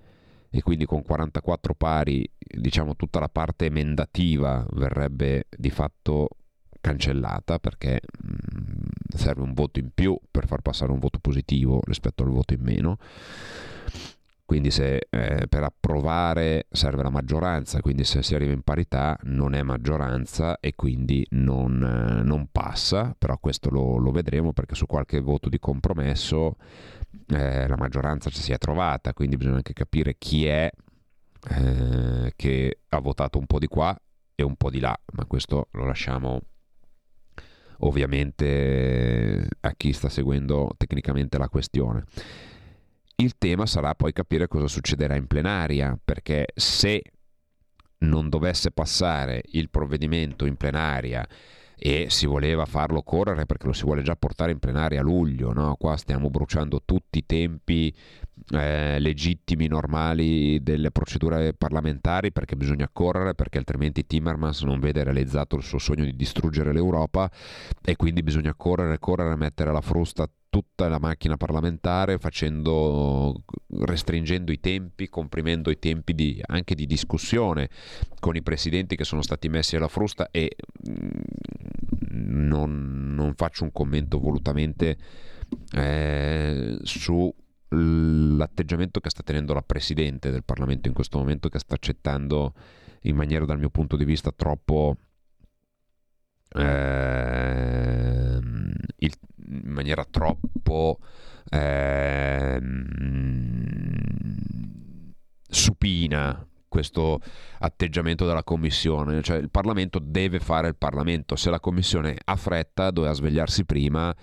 e 0.50 0.62
quindi 0.62 0.86
con 0.86 1.02
44 1.02 1.74
pari 1.74 2.30
diciamo 2.38 2.94
tutta 2.94 3.18
la 3.18 3.28
parte 3.28 3.66
emendativa 3.66 4.64
verrebbe 4.70 5.46
di 5.50 5.68
fatto 5.68 6.28
cancellata 6.80 7.58
perché 7.58 8.00
mh, 8.22 8.32
mm, 8.60 8.88
serve 9.14 9.42
un 9.42 9.52
voto 9.52 9.80
in 9.80 9.90
più 9.92 10.16
per 10.30 10.46
far 10.46 10.62
passare 10.62 10.92
un 10.92 11.00
voto 11.00 11.18
positivo 11.18 11.82
rispetto 11.84 12.22
al 12.22 12.30
voto 12.30 12.54
in 12.54 12.60
meno 12.62 12.98
quindi 14.48 14.70
se 14.70 15.08
eh, 15.10 15.46
per 15.46 15.62
approvare 15.62 16.68
serve 16.70 17.02
la 17.02 17.10
maggioranza, 17.10 17.82
quindi 17.82 18.02
se 18.04 18.22
si 18.22 18.34
arriva 18.34 18.52
in 18.52 18.62
parità 18.62 19.14
non 19.24 19.52
è 19.52 19.62
maggioranza 19.62 20.58
e 20.58 20.74
quindi 20.74 21.26
non, 21.32 21.82
eh, 21.82 22.22
non 22.22 22.48
passa, 22.50 23.14
però 23.18 23.36
questo 23.36 23.68
lo, 23.68 23.98
lo, 23.98 24.10
vedremo 24.10 24.54
perché 24.54 24.74
su 24.74 24.86
qualche 24.86 25.20
voto 25.20 25.50
di 25.50 25.58
compromesso 25.58 26.56
eh, 27.26 27.68
la 27.68 27.76
maggioranza 27.76 28.30
ci 28.30 28.40
si 28.40 28.52
è 28.52 28.56
trovata, 28.56 29.12
quindi 29.12 29.36
bisogna 29.36 29.56
anche 29.56 29.74
capire 29.74 30.16
chi 30.16 30.46
è 30.46 30.70
eh, 31.50 32.32
che 32.34 32.78
ha 32.88 33.00
votato 33.00 33.38
un 33.38 33.44
po' 33.44 33.58
di 33.58 33.66
qua 33.66 33.94
e 34.34 34.42
un 34.42 34.56
po' 34.56 34.70
di 34.70 34.80
là, 34.80 34.98
ma 35.12 35.26
questo 35.26 35.68
lo 35.72 35.84
lasciamo 35.84 36.40
ovviamente 37.80 39.46
a 39.60 39.72
chi 39.76 39.92
sta 39.92 40.08
seguendo 40.08 40.70
tecnicamente 40.78 41.36
la 41.36 41.50
questione. 41.50 42.06
Il 43.20 43.36
tema 43.36 43.66
sarà 43.66 43.96
poi 43.96 44.12
capire 44.12 44.46
cosa 44.46 44.68
succederà 44.68 45.16
in 45.16 45.26
plenaria, 45.26 45.98
perché 46.02 46.46
se 46.54 47.02
non 48.02 48.28
dovesse 48.28 48.70
passare 48.70 49.42
il 49.52 49.70
provvedimento 49.70 50.46
in 50.46 50.54
plenaria 50.54 51.26
e 51.76 52.06
si 52.10 52.26
voleva 52.26 52.64
farlo 52.64 53.02
correre 53.02 53.44
perché 53.44 53.66
lo 53.66 53.72
si 53.72 53.82
vuole 53.82 54.02
già 54.02 54.14
portare 54.14 54.52
in 54.52 54.60
plenaria 54.60 55.00
a 55.00 55.02
luglio, 55.02 55.52
no? 55.52 55.74
qua 55.76 55.96
stiamo 55.96 56.30
bruciando 56.30 56.82
tutti 56.84 57.18
i 57.18 57.26
tempi 57.26 57.92
eh, 58.50 59.00
legittimi, 59.00 59.66
normali 59.66 60.62
delle 60.62 60.92
procedure 60.92 61.54
parlamentari 61.54 62.30
perché 62.30 62.54
bisogna 62.54 62.88
correre, 62.92 63.34
perché 63.34 63.58
altrimenti 63.58 64.06
Timmermans 64.06 64.62
non 64.62 64.78
vede 64.78 65.02
realizzato 65.02 65.56
il 65.56 65.64
suo 65.64 65.78
sogno 65.78 66.04
di 66.04 66.14
distruggere 66.14 66.72
l'Europa 66.72 67.28
e 67.84 67.96
quindi 67.96 68.22
bisogna 68.22 68.54
correre, 68.54 69.00
correre, 69.00 69.34
mettere 69.34 69.72
la 69.72 69.80
frusta 69.80 70.30
tutta 70.48 70.88
la 70.88 70.98
macchina 70.98 71.36
parlamentare 71.36 72.18
facendo, 72.18 73.44
restringendo 73.80 74.50
i 74.52 74.60
tempi, 74.60 75.08
comprimendo 75.08 75.70
i 75.70 75.78
tempi 75.78 76.14
di, 76.14 76.40
anche 76.46 76.74
di 76.74 76.86
discussione 76.86 77.68
con 78.18 78.36
i 78.36 78.42
presidenti 78.42 78.96
che 78.96 79.04
sono 79.04 79.22
stati 79.22 79.48
messi 79.48 79.76
alla 79.76 79.88
frusta 79.88 80.30
e 80.30 80.56
non, 82.10 83.14
non 83.14 83.34
faccio 83.34 83.64
un 83.64 83.72
commento 83.72 84.18
volutamente 84.18 84.98
eh, 85.72 86.78
sull'atteggiamento 86.82 89.00
che 89.00 89.10
sta 89.10 89.22
tenendo 89.22 89.54
la 89.54 89.62
Presidente 89.62 90.30
del 90.30 90.44
Parlamento 90.44 90.88
in 90.88 90.94
questo 90.94 91.18
momento, 91.18 91.48
che 91.48 91.58
sta 91.58 91.74
accettando 91.74 92.54
in 93.02 93.16
maniera 93.16 93.44
dal 93.44 93.58
mio 93.58 93.70
punto 93.70 93.96
di 93.96 94.04
vista 94.04 94.32
troppo... 94.32 94.96
Eh, 96.50 98.27
il, 98.98 99.12
in 99.46 99.70
maniera 99.72 100.04
troppo 100.04 100.98
eh, 101.50 102.60
supina 105.48 106.46
questo 106.68 107.20
atteggiamento 107.60 108.26
della 108.26 108.44
Commissione, 108.44 109.22
cioè 109.22 109.38
il 109.38 109.50
Parlamento 109.50 109.98
deve 109.98 110.38
fare 110.38 110.68
il 110.68 110.76
Parlamento, 110.76 111.34
se 111.34 111.50
la 111.50 111.60
Commissione 111.60 112.16
ha 112.22 112.36
fretta 112.36 112.90
doveva 112.90 113.14
svegliarsi 113.14 113.64
prima 113.64 114.14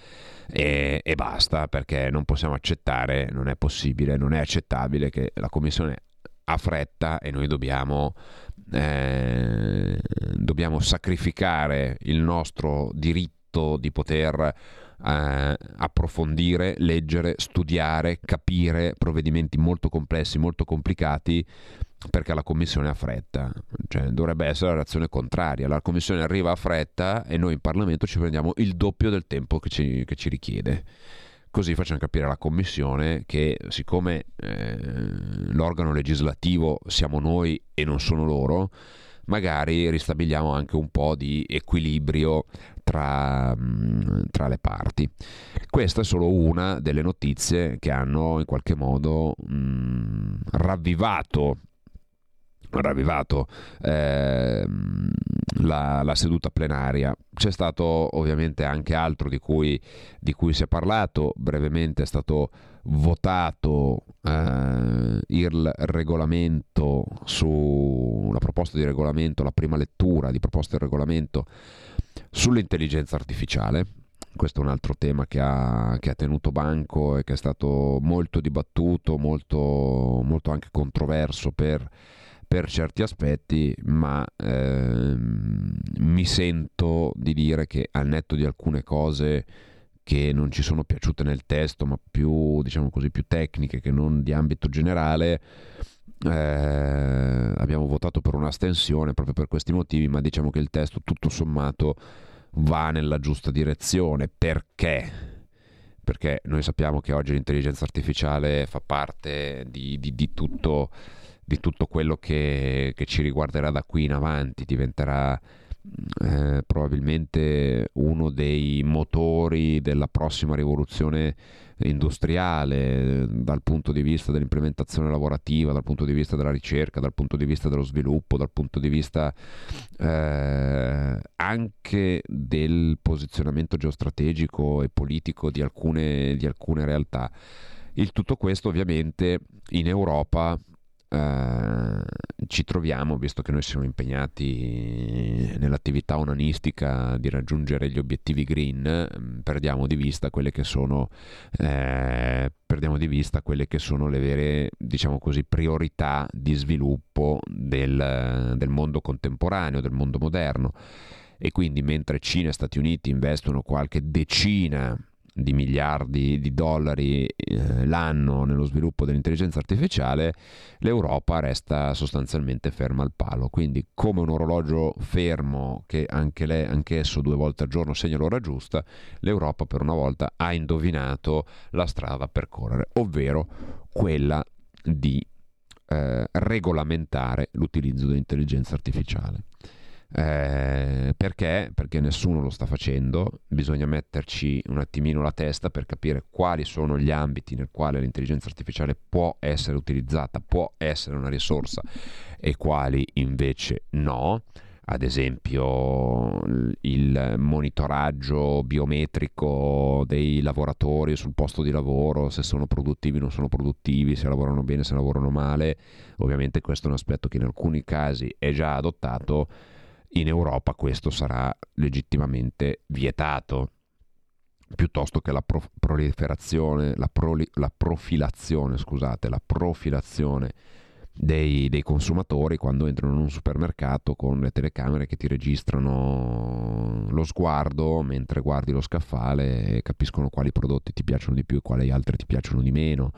e, 0.47 1.01
e, 1.03 1.15
basta, 1.15 1.67
perché 1.67 2.09
non 2.11 2.23
possiamo 2.23 2.53
accettare, 2.53 3.29
non 3.31 3.47
è 3.47 3.55
possibile, 3.55 4.15
non 4.15 4.33
è 4.33 4.39
accettabile 4.39 5.09
che 5.09 5.31
la 5.35 5.49
Commissione 5.49 5.97
ha 6.45 6.57
fretta 6.57 7.17
e 7.17 7.31
noi 7.31 7.47
dobbiamo, 7.47 8.13
eh, 8.71 9.99
dobbiamo 10.35 10.79
sacrificare 10.79 11.97
il 12.01 12.19
nostro 12.19 12.91
diritto 12.93 13.34
di 13.77 13.91
poter 13.91 14.53
eh, 15.03 15.57
approfondire, 15.77 16.75
leggere, 16.77 17.35
studiare, 17.37 18.19
capire 18.23 18.95
provvedimenti 18.97 19.57
molto 19.57 19.89
complessi, 19.89 20.37
molto 20.37 20.63
complicati 20.63 21.45
perché 22.09 22.33
la 22.33 22.43
Commissione 22.43 22.89
ha 22.89 22.93
fretta, 22.93 23.51
cioè, 23.87 24.09
dovrebbe 24.09 24.45
essere 24.45 24.69
la 24.69 24.75
reazione 24.75 25.09
contraria, 25.09 25.67
la 25.67 25.81
Commissione 25.81 26.21
arriva 26.21 26.51
a 26.51 26.55
fretta 26.55 27.25
e 27.25 27.37
noi 27.37 27.53
in 27.53 27.59
Parlamento 27.59 28.05
ci 28.05 28.19
prendiamo 28.19 28.53
il 28.57 28.75
doppio 28.75 29.09
del 29.09 29.25
tempo 29.27 29.59
che 29.59 29.69
ci, 29.69 30.05
che 30.05 30.15
ci 30.15 30.29
richiede. 30.29 30.83
Così 31.49 31.73
facciamo 31.73 31.99
capire 31.99 32.25
alla 32.25 32.37
Commissione 32.37 33.23
che 33.25 33.57
siccome 33.69 34.25
eh, 34.35 34.77
l'organo 35.53 35.93
legislativo 35.93 36.79
siamo 36.85 37.19
noi 37.19 37.59
e 37.73 37.85
non 37.85 37.99
sono 37.99 38.25
loro, 38.25 38.69
magari 39.25 39.89
ristabiliamo 39.89 40.51
anche 40.51 40.75
un 40.75 40.89
po' 40.89 41.15
di 41.15 41.45
equilibrio 41.47 42.45
tra, 42.83 43.55
mm, 43.55 44.23
tra, 44.31 44.47
le 44.47 44.57
parti. 44.59 45.09
Questa 45.69 46.01
è 46.01 46.03
solo 46.03 46.31
una 46.31 46.79
delle 46.79 47.01
notizie 47.01 47.77
che 47.79 47.91
hanno 47.91 48.39
in 48.39 48.45
qualche 48.45 48.75
modo 48.75 49.35
mh, 49.37 49.55
mm, 49.55 50.35
ravvivato 50.51 51.57
ravvivato 52.81 53.47
eh, 53.81 54.65
la, 55.61 56.03
la, 56.03 56.15
seduta 56.15 56.49
plenaria. 56.49 57.15
C'è 57.33 57.51
stato 57.51 57.83
ovviamente 58.17 58.65
anche 58.65 58.93
altro 58.93 59.29
di 59.29 59.39
cui, 59.39 59.79
di 60.19 60.33
cui 60.33 60.53
si 60.53 60.63
è 60.63 60.67
parlato, 60.67 61.33
brevemente 61.35 62.03
è 62.03 62.05
stato 62.05 62.49
votato 62.85 64.03
eh, 64.21 65.19
il 65.27 65.71
regolamento 65.75 67.05
sulla 67.23 68.39
proposta 68.39 68.77
di 68.77 68.83
regolamento, 68.83 69.43
la 69.43 69.51
prima 69.51 69.77
lettura 69.77 70.31
di 70.31 70.39
proposta 70.39 70.77
di 70.77 70.83
regolamento 70.83 71.45
sull'intelligenza 72.29 73.15
artificiale. 73.15 73.85
Questo 74.35 74.59
è 74.59 74.63
un 74.63 74.69
altro 74.69 74.95
tema 74.97 75.25
che 75.27 75.39
ha, 75.39 75.95
che 75.99 76.09
ha 76.09 76.15
tenuto 76.15 76.51
banco 76.51 77.17
e 77.17 77.23
che 77.23 77.33
è 77.33 77.37
stato 77.37 77.99
molto 78.01 78.41
dibattuto, 78.41 79.17
molto, 79.17 80.21
molto 80.23 80.51
anche 80.51 80.67
controverso 80.71 81.51
per 81.51 81.89
per 82.47 82.69
certi 82.69 83.01
aspetti, 83.01 83.75
ma 83.85 84.25
ehm, 84.37 85.77
mi 85.97 86.25
sento 86.25 87.11
di 87.15 87.33
dire 87.33 87.65
che 87.67 87.89
al 87.91 88.07
netto 88.07 88.35
di 88.35 88.45
alcune 88.45 88.83
cose 88.83 89.45
che 90.05 90.31
non 90.33 90.51
ci 90.51 90.61
sono 90.61 90.83
piaciute 90.83 91.23
nel 91.23 91.47
testo, 91.47 91.87
ma 91.87 91.97
più, 92.11 92.61
diciamo 92.61 92.91
così, 92.91 93.09
più 93.09 93.25
tecniche 93.27 93.81
che 93.81 93.89
non 93.89 94.21
di 94.21 94.33
ambito 94.33 94.69
generale, 94.69 95.41
eh, 96.23 97.53
abbiamo 97.57 97.87
votato 97.87 98.21
per 98.21 98.35
un'astensione 98.35 99.15
proprio 99.15 99.33
per 99.33 99.47
questi 99.47 99.73
motivi, 99.73 100.07
ma 100.07 100.21
diciamo 100.21 100.51
che 100.51 100.59
il 100.59 100.69
testo 100.69 101.01
tutto 101.03 101.29
sommato 101.29 101.95
va 102.57 102.91
nella 102.91 103.17
giusta 103.17 103.49
direzione. 103.49 104.29
Perché? 104.29 105.11
Perché 106.03 106.41
noi 106.43 106.61
sappiamo 106.61 107.01
che 107.01 107.11
oggi 107.11 107.33
l'intelligenza 107.33 107.83
artificiale 107.83 108.67
fa 108.67 108.81
parte 108.85 109.65
di, 109.67 109.97
di, 109.99 110.13
di 110.13 110.33
tutto 110.35 110.91
di 111.47 111.59
tutto 111.59 111.85
quello 111.85 112.17
che, 112.17 112.93
che 112.95 113.05
ci 113.05 113.21
riguarderà 113.21 113.69
da 113.69 113.83
qui 113.83 114.05
in 114.05 114.13
avanti, 114.13 114.65
diventerà 114.65 115.39
eh, 116.21 116.63
probabilmente 116.65 117.89
uno 117.93 118.29
dei 118.29 118.81
motori 118.83 119.81
della 119.81 120.07
prossima 120.07 120.55
rivoluzione 120.55 121.35
industriale 121.79 123.27
dal 123.29 123.61
punto 123.61 123.91
di 123.91 124.01
vista 124.01 124.31
dell'implementazione 124.31 125.09
lavorativa, 125.09 125.73
dal 125.73 125.83
punto 125.83 126.05
di 126.05 126.13
vista 126.13 126.35
della 126.35 126.51
ricerca, 126.51 126.99
dal 126.99 127.13
punto 127.13 127.35
di 127.35 127.45
vista 127.45 127.67
dello 127.67 127.83
sviluppo, 127.83 128.37
dal 128.37 128.51
punto 128.51 128.79
di 128.79 128.87
vista 128.87 129.33
eh, 129.97 131.19
anche 131.35 132.21
del 132.25 132.97
posizionamento 133.01 133.75
geostrategico 133.77 134.83
e 134.83 134.89
politico 134.89 135.51
di 135.51 135.61
alcune, 135.61 136.35
di 136.37 136.45
alcune 136.45 136.85
realtà. 136.85 137.29
Il 137.93 138.11
tutto 138.11 138.35
questo 138.35 138.69
ovviamente 138.69 139.39
in 139.69 139.87
Europa 139.87 140.57
eh, 141.15 142.03
ci 142.47 142.63
troviamo, 142.63 143.17
visto 143.17 143.41
che 143.41 143.51
noi 143.51 143.61
siamo 143.61 143.85
impegnati 143.85 145.55
nell'attività 145.57 146.17
onanistica 146.17 147.17
di 147.17 147.29
raggiungere 147.29 147.89
gli 147.89 147.97
obiettivi 147.97 148.43
green, 148.43 149.07
mm, 149.17 149.39
perdiamo 149.39 149.87
di 149.87 149.95
vista 149.95 150.29
quelle 150.29 150.51
che 150.51 150.63
sono, 150.63 151.09
eh, 151.57 152.51
di 152.97 153.07
vista 153.07 153.41
quelle 153.41 153.67
che 153.67 153.79
sono 153.79 154.07
le 154.09 154.19
vere, 154.19 154.69
diciamo 154.77 155.17
così, 155.17 155.43
priorità 155.45 156.27
di 156.31 156.53
sviluppo 156.53 157.39
del, 157.45 158.55
del 158.57 158.69
mondo 158.69 158.99
contemporaneo, 158.99 159.81
del 159.81 159.91
mondo 159.91 160.17
moderno. 160.19 160.73
E 161.37 161.51
quindi 161.51 161.81
mentre 161.81 162.19
Cina 162.19 162.49
e 162.49 162.53
Stati 162.53 162.79
Uniti 162.79 163.09
investono 163.09 163.61
qualche 163.61 164.01
decina 164.03 164.97
di 165.37 165.51
miliardi 165.51 166.39
di 166.39 166.53
dollari 166.53 167.25
eh, 167.25 167.85
l'anno 167.85 168.45
nello 168.45 168.63
sviluppo 168.63 169.03
dell'intelligenza 169.03 169.59
artificiale, 169.59 170.33
l'Europa 170.79 171.41
resta 171.41 171.93
sostanzialmente 171.93 172.71
ferma 172.71 173.03
al 173.03 173.11
palo. 173.13 173.49
Quindi 173.49 173.87
come 173.93 174.21
un 174.21 174.29
orologio 174.29 174.95
fermo 174.97 175.83
che 175.87 176.05
anche, 176.07 176.45
lei, 176.45 176.65
anche 176.65 176.99
esso 176.99 177.19
due 177.19 177.35
volte 177.35 177.63
al 177.63 177.69
giorno 177.69 177.93
segna 177.93 178.15
l'ora 178.15 178.39
giusta, 178.39 178.83
l'Europa 179.19 179.65
per 179.65 179.81
una 179.81 179.93
volta 179.93 180.31
ha 180.37 180.53
indovinato 180.53 181.45
la 181.71 181.85
strada 181.85 182.15
da 182.15 182.27
percorrere, 182.29 182.87
ovvero 182.93 183.47
quella 183.89 184.41
di 184.81 185.21
eh, 185.87 186.27
regolamentare 186.31 187.49
l'utilizzo 187.53 188.07
dell'intelligenza 188.07 188.73
artificiale. 188.73 189.43
Eh, 190.17 191.13
perché? 191.17 191.71
Perché 191.75 191.99
nessuno 191.99 192.39
lo 192.39 192.49
sta 192.49 192.65
facendo, 192.65 193.41
bisogna 193.47 193.85
metterci 193.85 194.61
un 194.67 194.77
attimino 194.77 195.21
la 195.21 195.33
testa 195.33 195.69
per 195.69 195.85
capire 195.85 196.23
quali 196.29 196.63
sono 196.63 196.97
gli 196.97 197.11
ambiti 197.11 197.55
nel 197.55 197.67
quale 197.69 197.99
l'intelligenza 197.99 198.47
artificiale 198.47 198.95
può 198.95 199.35
essere 199.39 199.75
utilizzata, 199.75 200.39
può 200.39 200.71
essere 200.77 201.17
una 201.17 201.27
risorsa 201.27 201.81
e 202.39 202.55
quali 202.55 203.05
invece 203.15 203.83
no. 203.91 204.43
Ad 204.87 205.01
esempio 205.01 206.39
il 206.81 207.33
monitoraggio 207.37 208.63
biometrico 208.63 210.03
dei 210.05 210.41
lavoratori 210.41 211.17
sul 211.17 211.33
posto 211.33 211.61
di 211.61 211.71
lavoro, 211.71 212.29
se 212.29 212.43
sono 212.43 212.67
produttivi 212.67 213.17
o 213.17 213.21
non 213.21 213.31
sono 213.31 213.49
produttivi, 213.49 214.15
se 214.15 214.29
lavorano 214.29 214.61
bene, 214.63 214.83
se 214.83 214.93
lavorano 214.93 215.31
male. 215.31 215.77
Ovviamente 216.17 216.61
questo 216.61 216.85
è 216.85 216.89
un 216.89 216.95
aspetto 216.95 217.27
che 217.27 217.37
in 217.37 217.43
alcuni 217.43 217.83
casi 217.83 218.33
è 218.37 218.51
già 218.51 218.75
adottato 218.75 219.47
in 220.17 220.27
Europa 220.27 220.73
questo 220.73 221.09
sarà 221.09 221.55
legittimamente 221.75 222.81
vietato 222.87 223.71
piuttosto 224.73 225.19
che 225.21 225.31
la 225.31 225.41
pro- 225.41 225.61
proliferazione, 225.79 226.95
la, 226.95 227.09
proli- 227.11 227.47
la 227.53 227.71
profilazione, 227.75 228.77
scusate, 228.77 229.29
la 229.29 229.41
profilazione 229.45 230.51
dei, 231.11 231.69
dei, 231.69 231.81
consumatori 231.81 232.57
quando 232.57 232.87
entrano 232.87 233.13
in 233.13 233.19
un 233.19 233.29
supermercato 233.29 234.15
con 234.15 234.39
le 234.41 234.51
telecamere 234.51 235.05
che 235.05 235.15
ti 235.15 235.27
registrano 235.27 237.07
lo 237.09 237.23
sguardo 237.23 238.01
mentre 238.01 238.41
guardi 238.41 238.73
lo 238.73 238.81
scaffale 238.81 239.77
e 239.77 239.81
capiscono 239.81 240.29
quali 240.29 240.51
prodotti 240.51 240.91
ti 240.91 241.05
piacciono 241.05 241.35
di 241.35 241.45
più 241.45 241.57
e 241.57 241.61
quali 241.61 241.89
altri 241.89 242.17
ti 242.17 242.25
piacciono 242.25 242.61
di 242.61 242.71
meno 242.71 243.11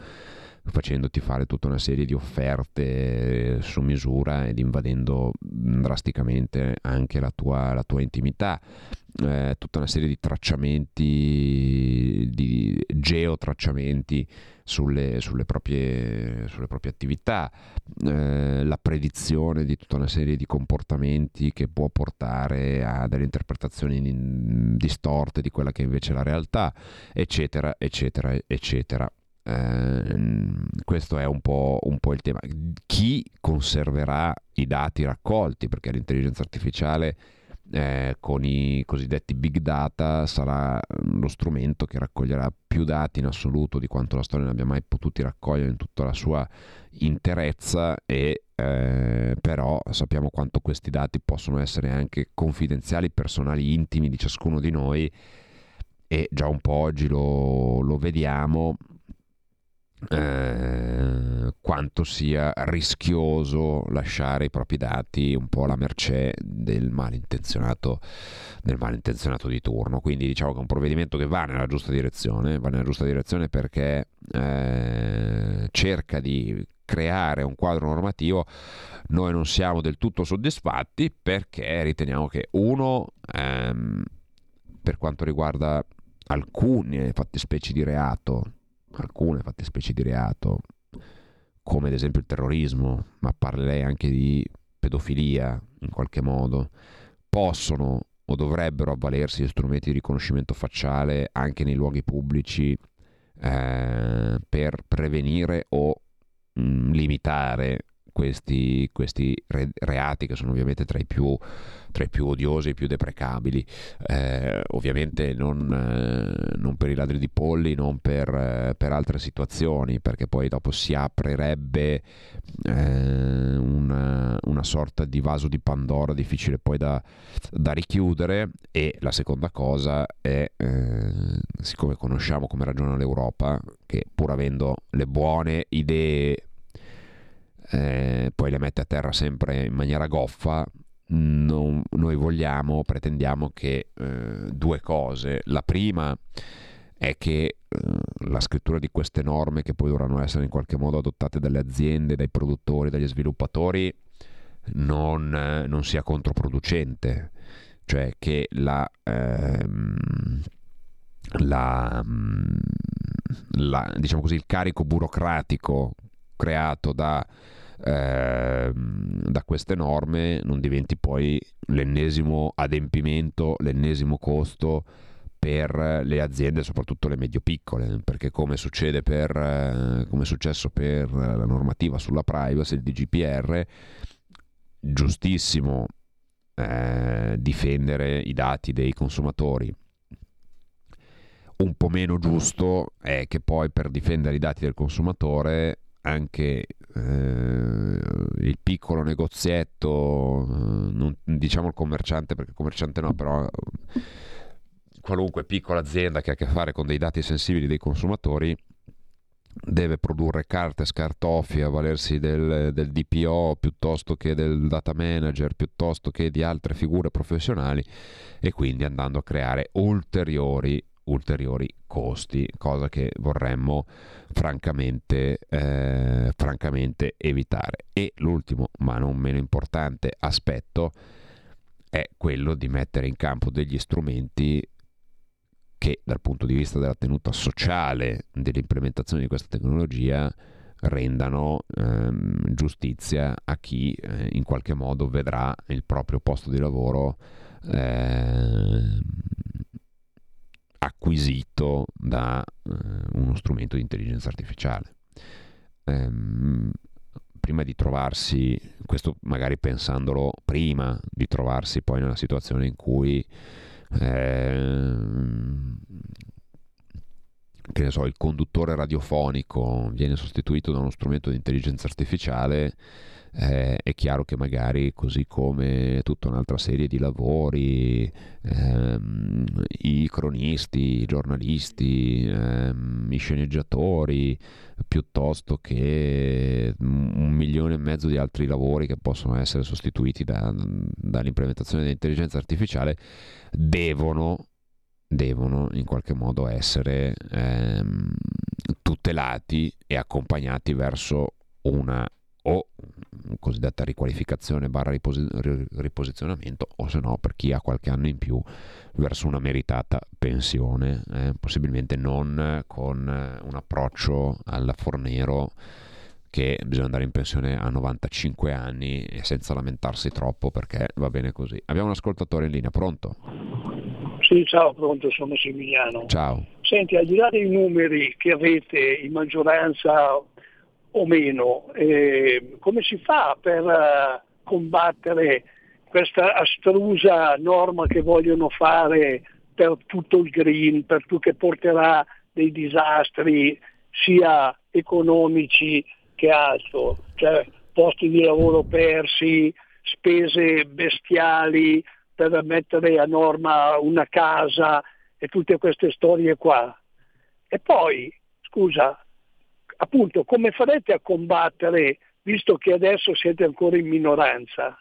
facendoti 0.70 1.20
fare 1.20 1.46
tutta 1.46 1.68
una 1.68 1.80
serie 1.80 2.06
di 2.06 2.14
offerte 2.14 3.62
su 3.62 3.82
misura 3.82 4.48
ed 4.48 4.60
invadendo 4.60 5.32
drasticamente 5.40 6.76
anche 6.82 7.20
la 7.20 7.32
tua, 7.34 7.74
la 7.74 7.84
tua 7.84 8.02
intimità. 8.02 8.60
eh, 9.20 9.56
tutta 9.58 9.80
una 9.80 9.88
serie 9.88 10.08
di 10.08 10.20
tracciamenti, 10.20 12.30
di 12.32 12.80
geotracciamenti 12.88 14.28
sulle, 14.64 15.22
sulle, 15.22 15.46
proprie, 15.46 16.48
sulle 16.48 16.68
proprie, 16.68 16.92
attività, 16.92 17.52
eh, 18.06 18.64
la 18.64 18.78
predizione 18.80 19.66
di 19.66 19.76
tutta 19.76 19.96
una 19.96 20.08
serie 20.08 20.36
di 20.36 20.46
comportamenti 20.46 21.52
che 21.52 21.68
può 21.68 21.90
portare 21.90 22.84
a 22.84 23.08
delle 23.08 23.24
interpretazioni 23.24 24.76
distorte 24.76 25.42
di 25.42 25.50
quella 25.50 25.72
che 25.72 25.84
invece 25.84 26.12
è 26.12 26.16
la 26.16 26.24
realtà, 26.24 26.74
eccetera, 27.14 27.76
eccetera, 27.80 28.38
eccetera. 28.46 29.12
Eh, 29.50 30.18
questo 30.84 31.18
è 31.18 31.26
un 31.26 31.40
po', 31.40 31.80
un 31.84 32.00
po' 32.00 32.14
il 32.14 32.22
tema. 32.22 32.40
Chi 32.86 33.24
conserverà 33.40 34.34
i 34.56 34.68
dati 34.68 35.06
raccolti? 35.06 35.70
Perché 35.70 35.92
l'intelligenza 35.92 36.42
artificiale 36.42 37.16
eh, 37.72 38.18
con 38.20 38.44
i 38.44 38.84
cosiddetti 38.86 39.34
big 39.34 39.60
data 39.60 40.26
sarà 40.26 40.80
lo 40.88 41.28
strumento 41.30 41.86
che 41.86 41.98
raccoglierà 41.98 42.52
più 42.68 42.84
dati 42.84 43.20
in 43.20 43.26
assoluto 43.26 43.80
di 43.80 43.88
quanto 43.88 44.18
la 44.18 44.24
storia 44.24 44.46
ne 44.46 44.52
abbia 44.52 44.66
mai 44.66 44.82
potuti 44.86 45.22
raccogliere 45.22 45.70
in 45.70 45.78
tutta 45.78 46.04
la 46.04 46.14
sua 46.14 46.48
interezza 47.00 47.96
e 48.06 48.44
eh, 48.56 49.36
però 49.40 49.80
sappiamo 49.92 50.30
quanto 50.30 50.60
questi 50.60 50.90
dati 50.90 51.22
possono 51.24 51.60
essere 51.60 51.90
anche 51.90 52.30
confidenziali, 52.34 53.12
personali, 53.12 53.74
intimi 53.74 54.10
di 54.10 54.18
ciascuno 54.18 54.60
di 54.60 54.72
noi 54.72 55.10
e 56.08 56.28
già 56.32 56.48
un 56.48 56.60
po' 56.60 56.74
oggi 56.74 57.08
lo, 57.08 57.82
lo 57.82 57.98
vediamo 57.98 58.78
eh, 60.10 61.54
quanto 61.60 62.04
sia 62.04 62.54
rischioso 62.56 63.84
lasciare 63.90 64.46
i 64.46 64.50
propri 64.50 64.78
dati 64.78 65.34
un 65.34 65.48
po' 65.48 65.64
alla 65.64 65.76
mercé 65.76 66.34
del 66.40 66.92
malintenzionato, 66.92 68.00
del 68.62 68.78
malintenzionato 68.78 69.48
di 69.48 69.60
turno. 69.60 70.00
Quindi 70.00 70.28
diciamo 70.28 70.52
che 70.52 70.58
è 70.58 70.62
un 70.62 70.68
provvedimento 70.68 71.18
che 71.18 71.26
va 71.26 71.46
nella 71.46 71.66
giusta 71.66 71.92
direzione, 71.92 72.60
va 72.60 72.70
nella 72.70 72.84
giusta 72.84 73.06
direzione 73.06 73.50
perché 73.50 74.10
eh, 74.32 75.68
cerca 75.72 76.20
di 76.20 76.66
creare 76.86 77.44
un 77.44 77.56
quadro 77.56 77.88
normativo, 77.88 78.46
noi 79.08 79.34
non 79.34 79.46
siamo 79.46 79.82
del 79.82 79.98
tutto 79.98 80.24
soddisfatti 80.24 81.14
perché 81.22 81.84
riteniamo 81.84 82.28
che 82.28 82.48
uno, 82.52 83.08
ehm, 83.34 84.04
per 84.82 84.98
quanto 84.98 85.26
riguarda 85.26 85.86
alcune 86.28 87.12
fattispecie 87.12 87.74
di 87.74 87.84
reato, 87.84 88.54
alcune 89.02 89.42
fattispecie 89.42 89.94
di 89.94 90.04
reato, 90.04 90.60
come 91.62 91.88
ad 91.88 91.94
esempio 91.94 92.22
il 92.22 92.26
terrorismo, 92.26 93.06
ma 93.20 93.34
parlerei 93.38 93.84
anche 93.84 94.10
di 94.10 94.46
pedofilia 94.80 95.62
in 95.80 95.90
qualche 95.90 96.22
modo, 96.22 96.70
possono 97.30 98.02
o 98.30 98.36
dovrebbero 98.36 98.92
avvalersi 98.92 99.42
di 99.42 99.48
strumenti 99.48 99.88
di 99.88 99.96
riconoscimento 99.96 100.54
facciale 100.54 101.30
anche 101.32 101.64
nei 101.64 101.76
luoghi 101.76 102.04
pubblici 102.04 102.78
eh, 103.42 104.40
per 104.50 104.82
prevenire 104.88 105.66
o 105.70 105.94
mh, 106.54 106.62
mm, 106.62 106.92
limitare 106.92 107.80
questi, 108.18 108.90
questi 108.92 109.36
re- 109.46 109.70
reati 109.76 110.26
che 110.26 110.36
sono 110.36 110.50
ovviamente 110.50 110.86
tra 110.86 110.98
i 110.98 111.06
più, 111.06 111.38
tra 111.92 112.04
i 112.04 112.10
più 112.10 112.26
odiosi 112.26 112.70
e 112.70 112.74
più 112.74 112.88
deprecabili. 112.88 113.64
Eh, 114.08 114.64
ovviamente 114.70 115.36
non, 115.36 115.72
eh, 115.72 116.58
non, 116.58 116.78
per 116.78 116.90
i 116.90 116.96
ladri 116.96 117.20
di 117.20 117.30
polli, 117.30 117.76
non 117.76 118.00
per, 118.00 118.28
eh, 118.34 118.74
per, 118.76 118.92
altre 118.92 119.20
situazioni, 119.20 120.00
perché 120.00 120.26
poi 120.26 120.48
dopo 120.48 120.72
si 120.72 120.96
aprirebbe 120.96 122.02
eh, 122.64 123.56
una, 123.56 124.36
una, 124.46 124.64
sorta 124.64 125.06
di 125.06 125.22
vaso 125.22 125.48
di 125.48 125.60
Pandora 125.60 126.16
difficile 126.16 126.58
poi 126.58 126.80
da, 126.80 127.00
da 127.52 127.72
richiudere. 127.72 128.50
E 128.72 128.96
la 129.02 129.12
seconda 129.12 129.52
cosa 129.52 130.08
è, 130.20 130.52
eh, 130.58 131.14
siccome 131.62 131.94
conosciamo 131.94 132.48
come 132.48 132.66
ragiona 132.66 132.98
l'Europa, 132.98 133.60
che 133.86 134.06
pur 134.12 134.32
avendo 134.32 134.78
le 134.90 135.06
buone 135.06 135.66
idee 135.70 136.48
eh, 137.70 138.32
poi 138.34 138.52
le 138.52 138.60
mette 138.60 138.82
a 138.82 138.86
terra 138.86 139.12
sempre 139.12 139.66
in 139.66 139.74
maniera 139.74 140.08
goffa, 140.08 140.66
non, 141.10 141.82
noi 141.92 142.16
vogliamo, 142.16 142.84
pretendiamo 142.84 143.52
che 143.54 143.90
eh, 143.94 144.50
due 144.52 144.80
cose. 144.80 145.42
La 145.46 145.62
prima 145.62 146.18
è 146.98 147.16
che 147.18 147.58
eh, 147.68 147.80
la 148.28 148.40
scrittura 148.40 148.80
di 148.80 148.90
queste 148.92 149.22
norme, 149.22 149.64
che 149.64 149.74
poi 149.74 149.90
dovranno 149.90 150.22
essere 150.22 150.44
in 150.44 150.50
qualche 150.50 150.78
modo 150.78 150.98
adottate 150.98 151.40
dalle 151.40 151.60
aziende, 151.60 152.16
dai 152.16 152.30
produttori, 152.30 152.90
dagli 152.90 153.08
sviluppatori, 153.08 153.94
non, 154.74 155.30
non 155.30 155.84
sia 155.84 156.04
controproducente, 156.04 157.32
cioè 157.86 158.14
che 158.20 158.48
la, 158.52 158.90
ehm, 159.04 160.42
la, 161.40 162.04
la, 163.52 163.94
diciamo 163.98 164.22
così, 164.22 164.36
il 164.36 164.46
carico 164.46 164.84
burocratico 164.84 165.94
creato 166.38 166.94
da 166.94 167.26
eh, 167.84 168.72
da 168.74 169.44
queste 169.44 169.76
norme 169.76 170.42
non 170.44 170.60
diventi 170.60 170.98
poi 170.98 171.40
l'ennesimo 171.68 172.52
adempimento, 172.56 173.56
l'ennesimo 173.60 174.18
costo 174.18 174.84
per 175.38 176.02
le 176.04 176.22
aziende, 176.22 176.64
soprattutto 176.64 177.08
le 177.08 177.16
medio-piccole, 177.16 178.00
perché 178.04 178.32
come 178.32 178.58
succede 178.58 179.04
per, 179.04 179.36
eh, 179.36 180.08
come 180.10 180.24
è 180.24 180.26
successo 180.26 180.70
per 180.70 181.12
la 181.12 181.46
normativa 181.46 182.00
sulla 182.00 182.24
privacy, 182.24 182.76
il 182.76 182.82
DGPR, 182.82 183.66
giustissimo 184.80 185.86
eh, 186.56 187.36
difendere 187.38 188.20
i 188.20 188.34
dati 188.34 188.74
dei 188.74 188.94
consumatori. 188.94 189.74
Un 191.58 191.74
po' 191.76 191.90
meno 191.90 192.18
giusto 192.18 192.94
è 193.02 193.26
che 193.28 193.40
poi 193.40 193.72
per 193.72 193.90
difendere 193.90 194.36
i 194.36 194.40
dati 194.40 194.62
del 194.62 194.74
consumatore 194.74 195.80
anche 196.08 196.66
eh, 196.96 197.00
il 197.00 198.58
piccolo 198.62 199.04
negozietto, 199.04 200.46
eh, 200.50 200.92
non, 200.92 201.16
diciamo 201.24 201.68
il 201.68 201.74
commerciante 201.74 202.36
perché 202.36 202.54
commerciante 202.54 203.02
no, 203.02 203.14
però 203.14 203.48
qualunque 205.02 205.46
piccola 205.46 205.80
azienda 205.80 206.22
che 206.22 206.32
ha 206.32 206.34
a 206.34 206.36
che 206.36 206.46
fare 206.48 206.72
con 206.72 206.86
dei 206.86 206.98
dati 206.98 207.22
sensibili 207.22 207.68
dei 207.68 207.78
consumatori 207.78 208.56
deve 209.60 209.98
produrre 209.98 210.46
carte, 210.46 210.86
scartoffie, 210.86 211.64
avvalersi 211.64 212.20
del, 212.20 212.72
del, 212.74 212.92
DPO 212.92 213.58
piuttosto 213.60 214.16
che 214.16 214.36
del 214.36 214.68
data 214.68 214.94
manager, 214.94 215.54
piuttosto 215.56 216.12
che 216.12 216.30
di 216.30 216.44
altre 216.44 216.76
figure 216.76 217.10
professionali 217.10 217.84
e 218.40 218.52
quindi 218.52 218.84
andando 218.84 219.20
a 219.20 219.24
creare 219.24 219.70
ulteriori 219.74 220.84
ulteriori 221.08 221.68
costi, 221.86 222.48
cosa 222.58 222.90
che 222.90 223.12
vorremmo 223.18 223.86
francamente, 224.32 225.40
eh, 225.50 226.32
francamente 226.36 227.16
evitare. 227.18 227.88
E 227.94 228.14
l'ultimo, 228.18 228.70
ma 228.80 228.98
non 228.98 229.18
meno 229.18 229.38
importante 229.38 230.12
aspetto 230.18 230.92
è 231.90 232.10
quello 232.18 232.54
di 232.54 232.68
mettere 232.68 233.08
in 233.08 233.16
campo 233.16 233.50
degli 233.50 233.78
strumenti 233.78 234.62
che 235.78 236.02
dal 236.04 236.22
punto 236.22 236.46
di 236.46 236.56
vista 236.56 236.80
della 236.80 236.96
tenuta 236.96 237.32
sociale 237.32 238.26
dell'implementazione 238.34 239.22
di 239.22 239.28
questa 239.28 239.48
tecnologia 239.50 240.34
rendano 240.80 241.62
ehm, 241.76 242.54
giustizia 242.54 243.36
a 243.44 243.58
chi 243.58 243.94
eh, 243.94 244.30
in 244.34 244.44
qualche 244.44 244.74
modo 244.74 245.08
vedrà 245.08 245.56
il 245.68 245.84
proprio 245.84 246.20
posto 246.20 246.50
di 246.50 246.60
lavoro 246.60 247.18
eh, 247.72 249.02
acquisito 250.80 251.86
da 251.94 252.44
eh, 252.44 252.72
uno 253.14 253.36
strumento 253.48 253.78
di 253.78 253.82
intelligenza 253.82 254.28
artificiale. 254.28 254.96
Ehm, 255.86 256.70
prima 257.40 257.64
di 257.64 257.76
trovarsi, 257.76 258.60
questo 258.86 259.16
magari 259.22 259.58
pensandolo 259.58 260.34
prima 260.44 261.00
di 261.10 261.28
trovarsi 261.28 261.82
poi 261.82 262.02
nella 262.02 262.18
situazione 262.18 262.68
in 262.68 262.76
cui 262.76 263.26
ehm, 264.02 265.80
che 267.72 267.84
ne 267.84 267.92
so, 267.92 268.06
il 268.06 268.16
conduttore 268.18 268.76
radiofonico 268.76 269.90
viene 269.94 270.16
sostituito 270.16 270.72
da 270.72 270.80
uno 270.80 270.90
strumento 270.90 271.30
di 271.30 271.36
intelligenza 271.36 271.88
artificiale, 271.88 272.76
eh, 273.40 273.78
è 273.84 273.94
chiaro 273.94 274.24
che 274.24 274.36
magari 274.36 274.94
così 274.94 275.26
come 275.28 276.02
tutta 276.04 276.28
un'altra 276.30 276.58
serie 276.58 276.88
di 276.88 276.98
lavori, 276.98 278.12
ehm, 278.42 279.46
i 279.80 280.10
cronisti, 280.10 281.02
i 281.02 281.06
giornalisti, 281.06 282.26
ehm, 282.28 283.08
i 283.12 283.18
sceneggiatori, 283.18 284.38
piuttosto 284.88 285.58
che 285.62 286.74
un 286.80 287.32
milione 287.32 287.76
e 287.76 287.78
mezzo 287.78 288.08
di 288.08 288.18
altri 288.18 288.46
lavori 288.48 288.88
che 288.88 288.98
possono 288.98 289.36
essere 289.36 289.64
sostituiti 289.64 290.24
da, 290.24 290.54
dall'implementazione 290.56 291.84
dell'intelligenza 291.84 292.38
artificiale, 292.38 292.98
devono 293.52 294.38
devono 295.08 295.70
in 295.72 295.86
qualche 295.86 296.14
modo 296.14 296.48
essere 296.48 297.14
ehm, 297.32 298.14
tutelati 298.82 299.74
e 299.88 299.96
accompagnati 299.96 300.74
verso 300.74 301.34
una 301.62 302.08
o 302.50 302.68
cosiddetta 303.40 303.84
riqualificazione 303.84 304.70
barra 304.70 304.92
riposizionamento 304.92 306.68
o 306.78 306.88
se 306.88 307.00
no 307.00 307.18
per 307.18 307.36
chi 307.36 307.52
ha 307.52 307.60
qualche 307.60 307.90
anno 307.90 308.08
in 308.08 308.18
più 308.18 308.42
verso 308.94 309.28
una 309.28 309.40
meritata 309.40 310.00
pensione, 310.18 311.04
eh, 311.12 311.34
possibilmente 311.38 311.98
non 311.98 312.64
con 312.68 313.00
un 313.00 313.56
approccio 313.56 314.38
al 314.46 314.74
fornero 314.78 315.52
che 316.38 316.60
bisogna 316.68 316.86
andare 316.86 317.04
in 317.04 317.10
pensione 317.10 317.58
a 317.58 317.68
95 317.68 318.54
anni 318.54 319.04
e 319.06 319.24
senza 319.24 319.56
lamentarsi 319.56 320.12
troppo 320.12 320.52
perché 320.52 320.90
va 320.98 321.10
bene 321.10 321.32
così. 321.32 321.60
Abbiamo 321.66 321.88
un 321.88 321.96
ascoltatore 321.96 322.46
in 322.46 322.52
linea, 322.52 322.70
pronto? 322.70 323.16
Sì, 324.22 324.46
ciao, 324.46 324.72
pronto, 324.76 325.10
sono 325.10 325.30
Massimiliano. 325.30 326.06
Ciao. 326.06 326.46
Senti, 326.62 326.96
al 326.96 327.06
di 327.06 327.16
là 327.16 327.30
dei 327.32 327.50
numeri 327.50 328.14
che 328.18 328.34
avete 328.34 328.78
in 328.78 329.14
maggioranza 329.14 330.14
o 330.92 331.06
meno, 331.08 331.74
eh, 331.74 332.58
come 332.60 332.84
si 332.84 333.00
fa 333.00 333.36
per 333.42 333.64
uh, 333.64 334.22
combattere 334.44 335.44
questa 335.90 336.36
astrusa 336.36 337.34
norma 337.40 337.88
che 337.88 338.02
vogliono 338.02 338.50
fare 338.50 339.24
per 339.56 339.76
tutto 339.88 340.20
il 340.20 340.30
green, 340.30 340.86
per 340.86 341.02
tutto 341.02 341.18
che 341.18 341.34
porterà 341.34 342.06
dei 342.32 342.52
disastri 342.52 343.60
sia 343.90 344.56
economici 344.70 345.84
che 346.18 346.30
altro, 346.32 346.98
cioè 347.16 347.46
posti 347.72 348.10
di 348.10 348.24
lavoro 348.24 348.64
persi, 348.64 349.54
spese 349.84 350.66
bestiali 350.66 351.82
per 352.14 352.44
mettere 352.44 353.00
a 353.00 353.06
norma 353.06 353.78
una 353.78 354.08
casa 354.08 354.84
e 355.18 355.28
tutte 355.28 355.60
queste 355.60 355.92
storie 355.92 356.36
qua. 356.36 356.76
E 357.48 357.60
poi, 357.60 358.12
scusa, 358.42 359.00
appunto, 359.78 360.24
come 360.24 360.50
farete 360.50 360.92
a 360.92 361.00
combattere, 361.00 362.00
visto 362.24 362.58
che 362.58 362.74
adesso 362.74 363.14
siete 363.16 363.44
ancora 363.44 363.78
in 363.78 363.88
minoranza? 363.88 364.76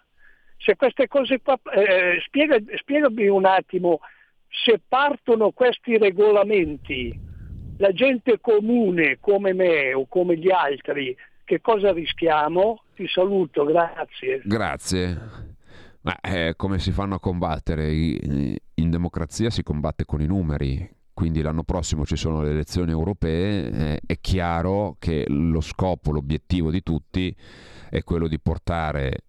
Se 0.57 0.75
queste 0.75 1.07
cose 1.07 1.43
qua, 1.43 1.61
eh, 1.75 2.19
spiega, 2.25 2.57
spiegami 2.77 3.29
un 3.29 3.45
attimo, 3.45 4.01
se 4.49 4.81
partono 4.89 5.51
questi 5.51 5.99
regolamenti, 5.99 7.26
la 7.79 7.93
gente 7.93 8.39
comune 8.41 9.19
come 9.21 9.53
me 9.53 9.95
o 9.95 10.07
come 10.07 10.37
gli 10.37 10.51
altri, 10.51 11.17
che 11.45 11.61
cosa 11.61 11.93
rischiamo? 11.93 12.83
Ti 12.95 13.07
saluto, 13.07 13.65
grazie. 13.65 14.41
Grazie. 14.45 15.55
Ma 16.01 16.19
eh, 16.21 16.55
come 16.57 16.79
si 16.79 16.93
fanno 16.93 17.17
a 17.17 17.21
combattere? 17.21 17.93
In 17.93 18.91
democrazia 18.91 19.51
si 19.51 19.63
combatte 19.63 20.05
con 20.05 20.21
i 20.21 20.27
numeri, 20.27 20.89
quindi 21.13 21.43
l'anno 21.43 21.63
prossimo 21.63 22.05
ci 22.05 22.17
sono 22.17 22.43
le 22.43 22.51
elezioni 22.51 22.91
europee, 22.91 23.71
eh, 23.71 24.01
è 24.07 24.19
chiaro 24.21 24.97
che 24.99 25.25
lo 25.29 25.61
scopo, 25.61 26.13
l'obiettivo 26.13 26.71
di 26.71 26.83
tutti 26.83 27.35
è 27.91 28.03
quello 28.03 28.29
di 28.29 28.39
portare 28.39 29.25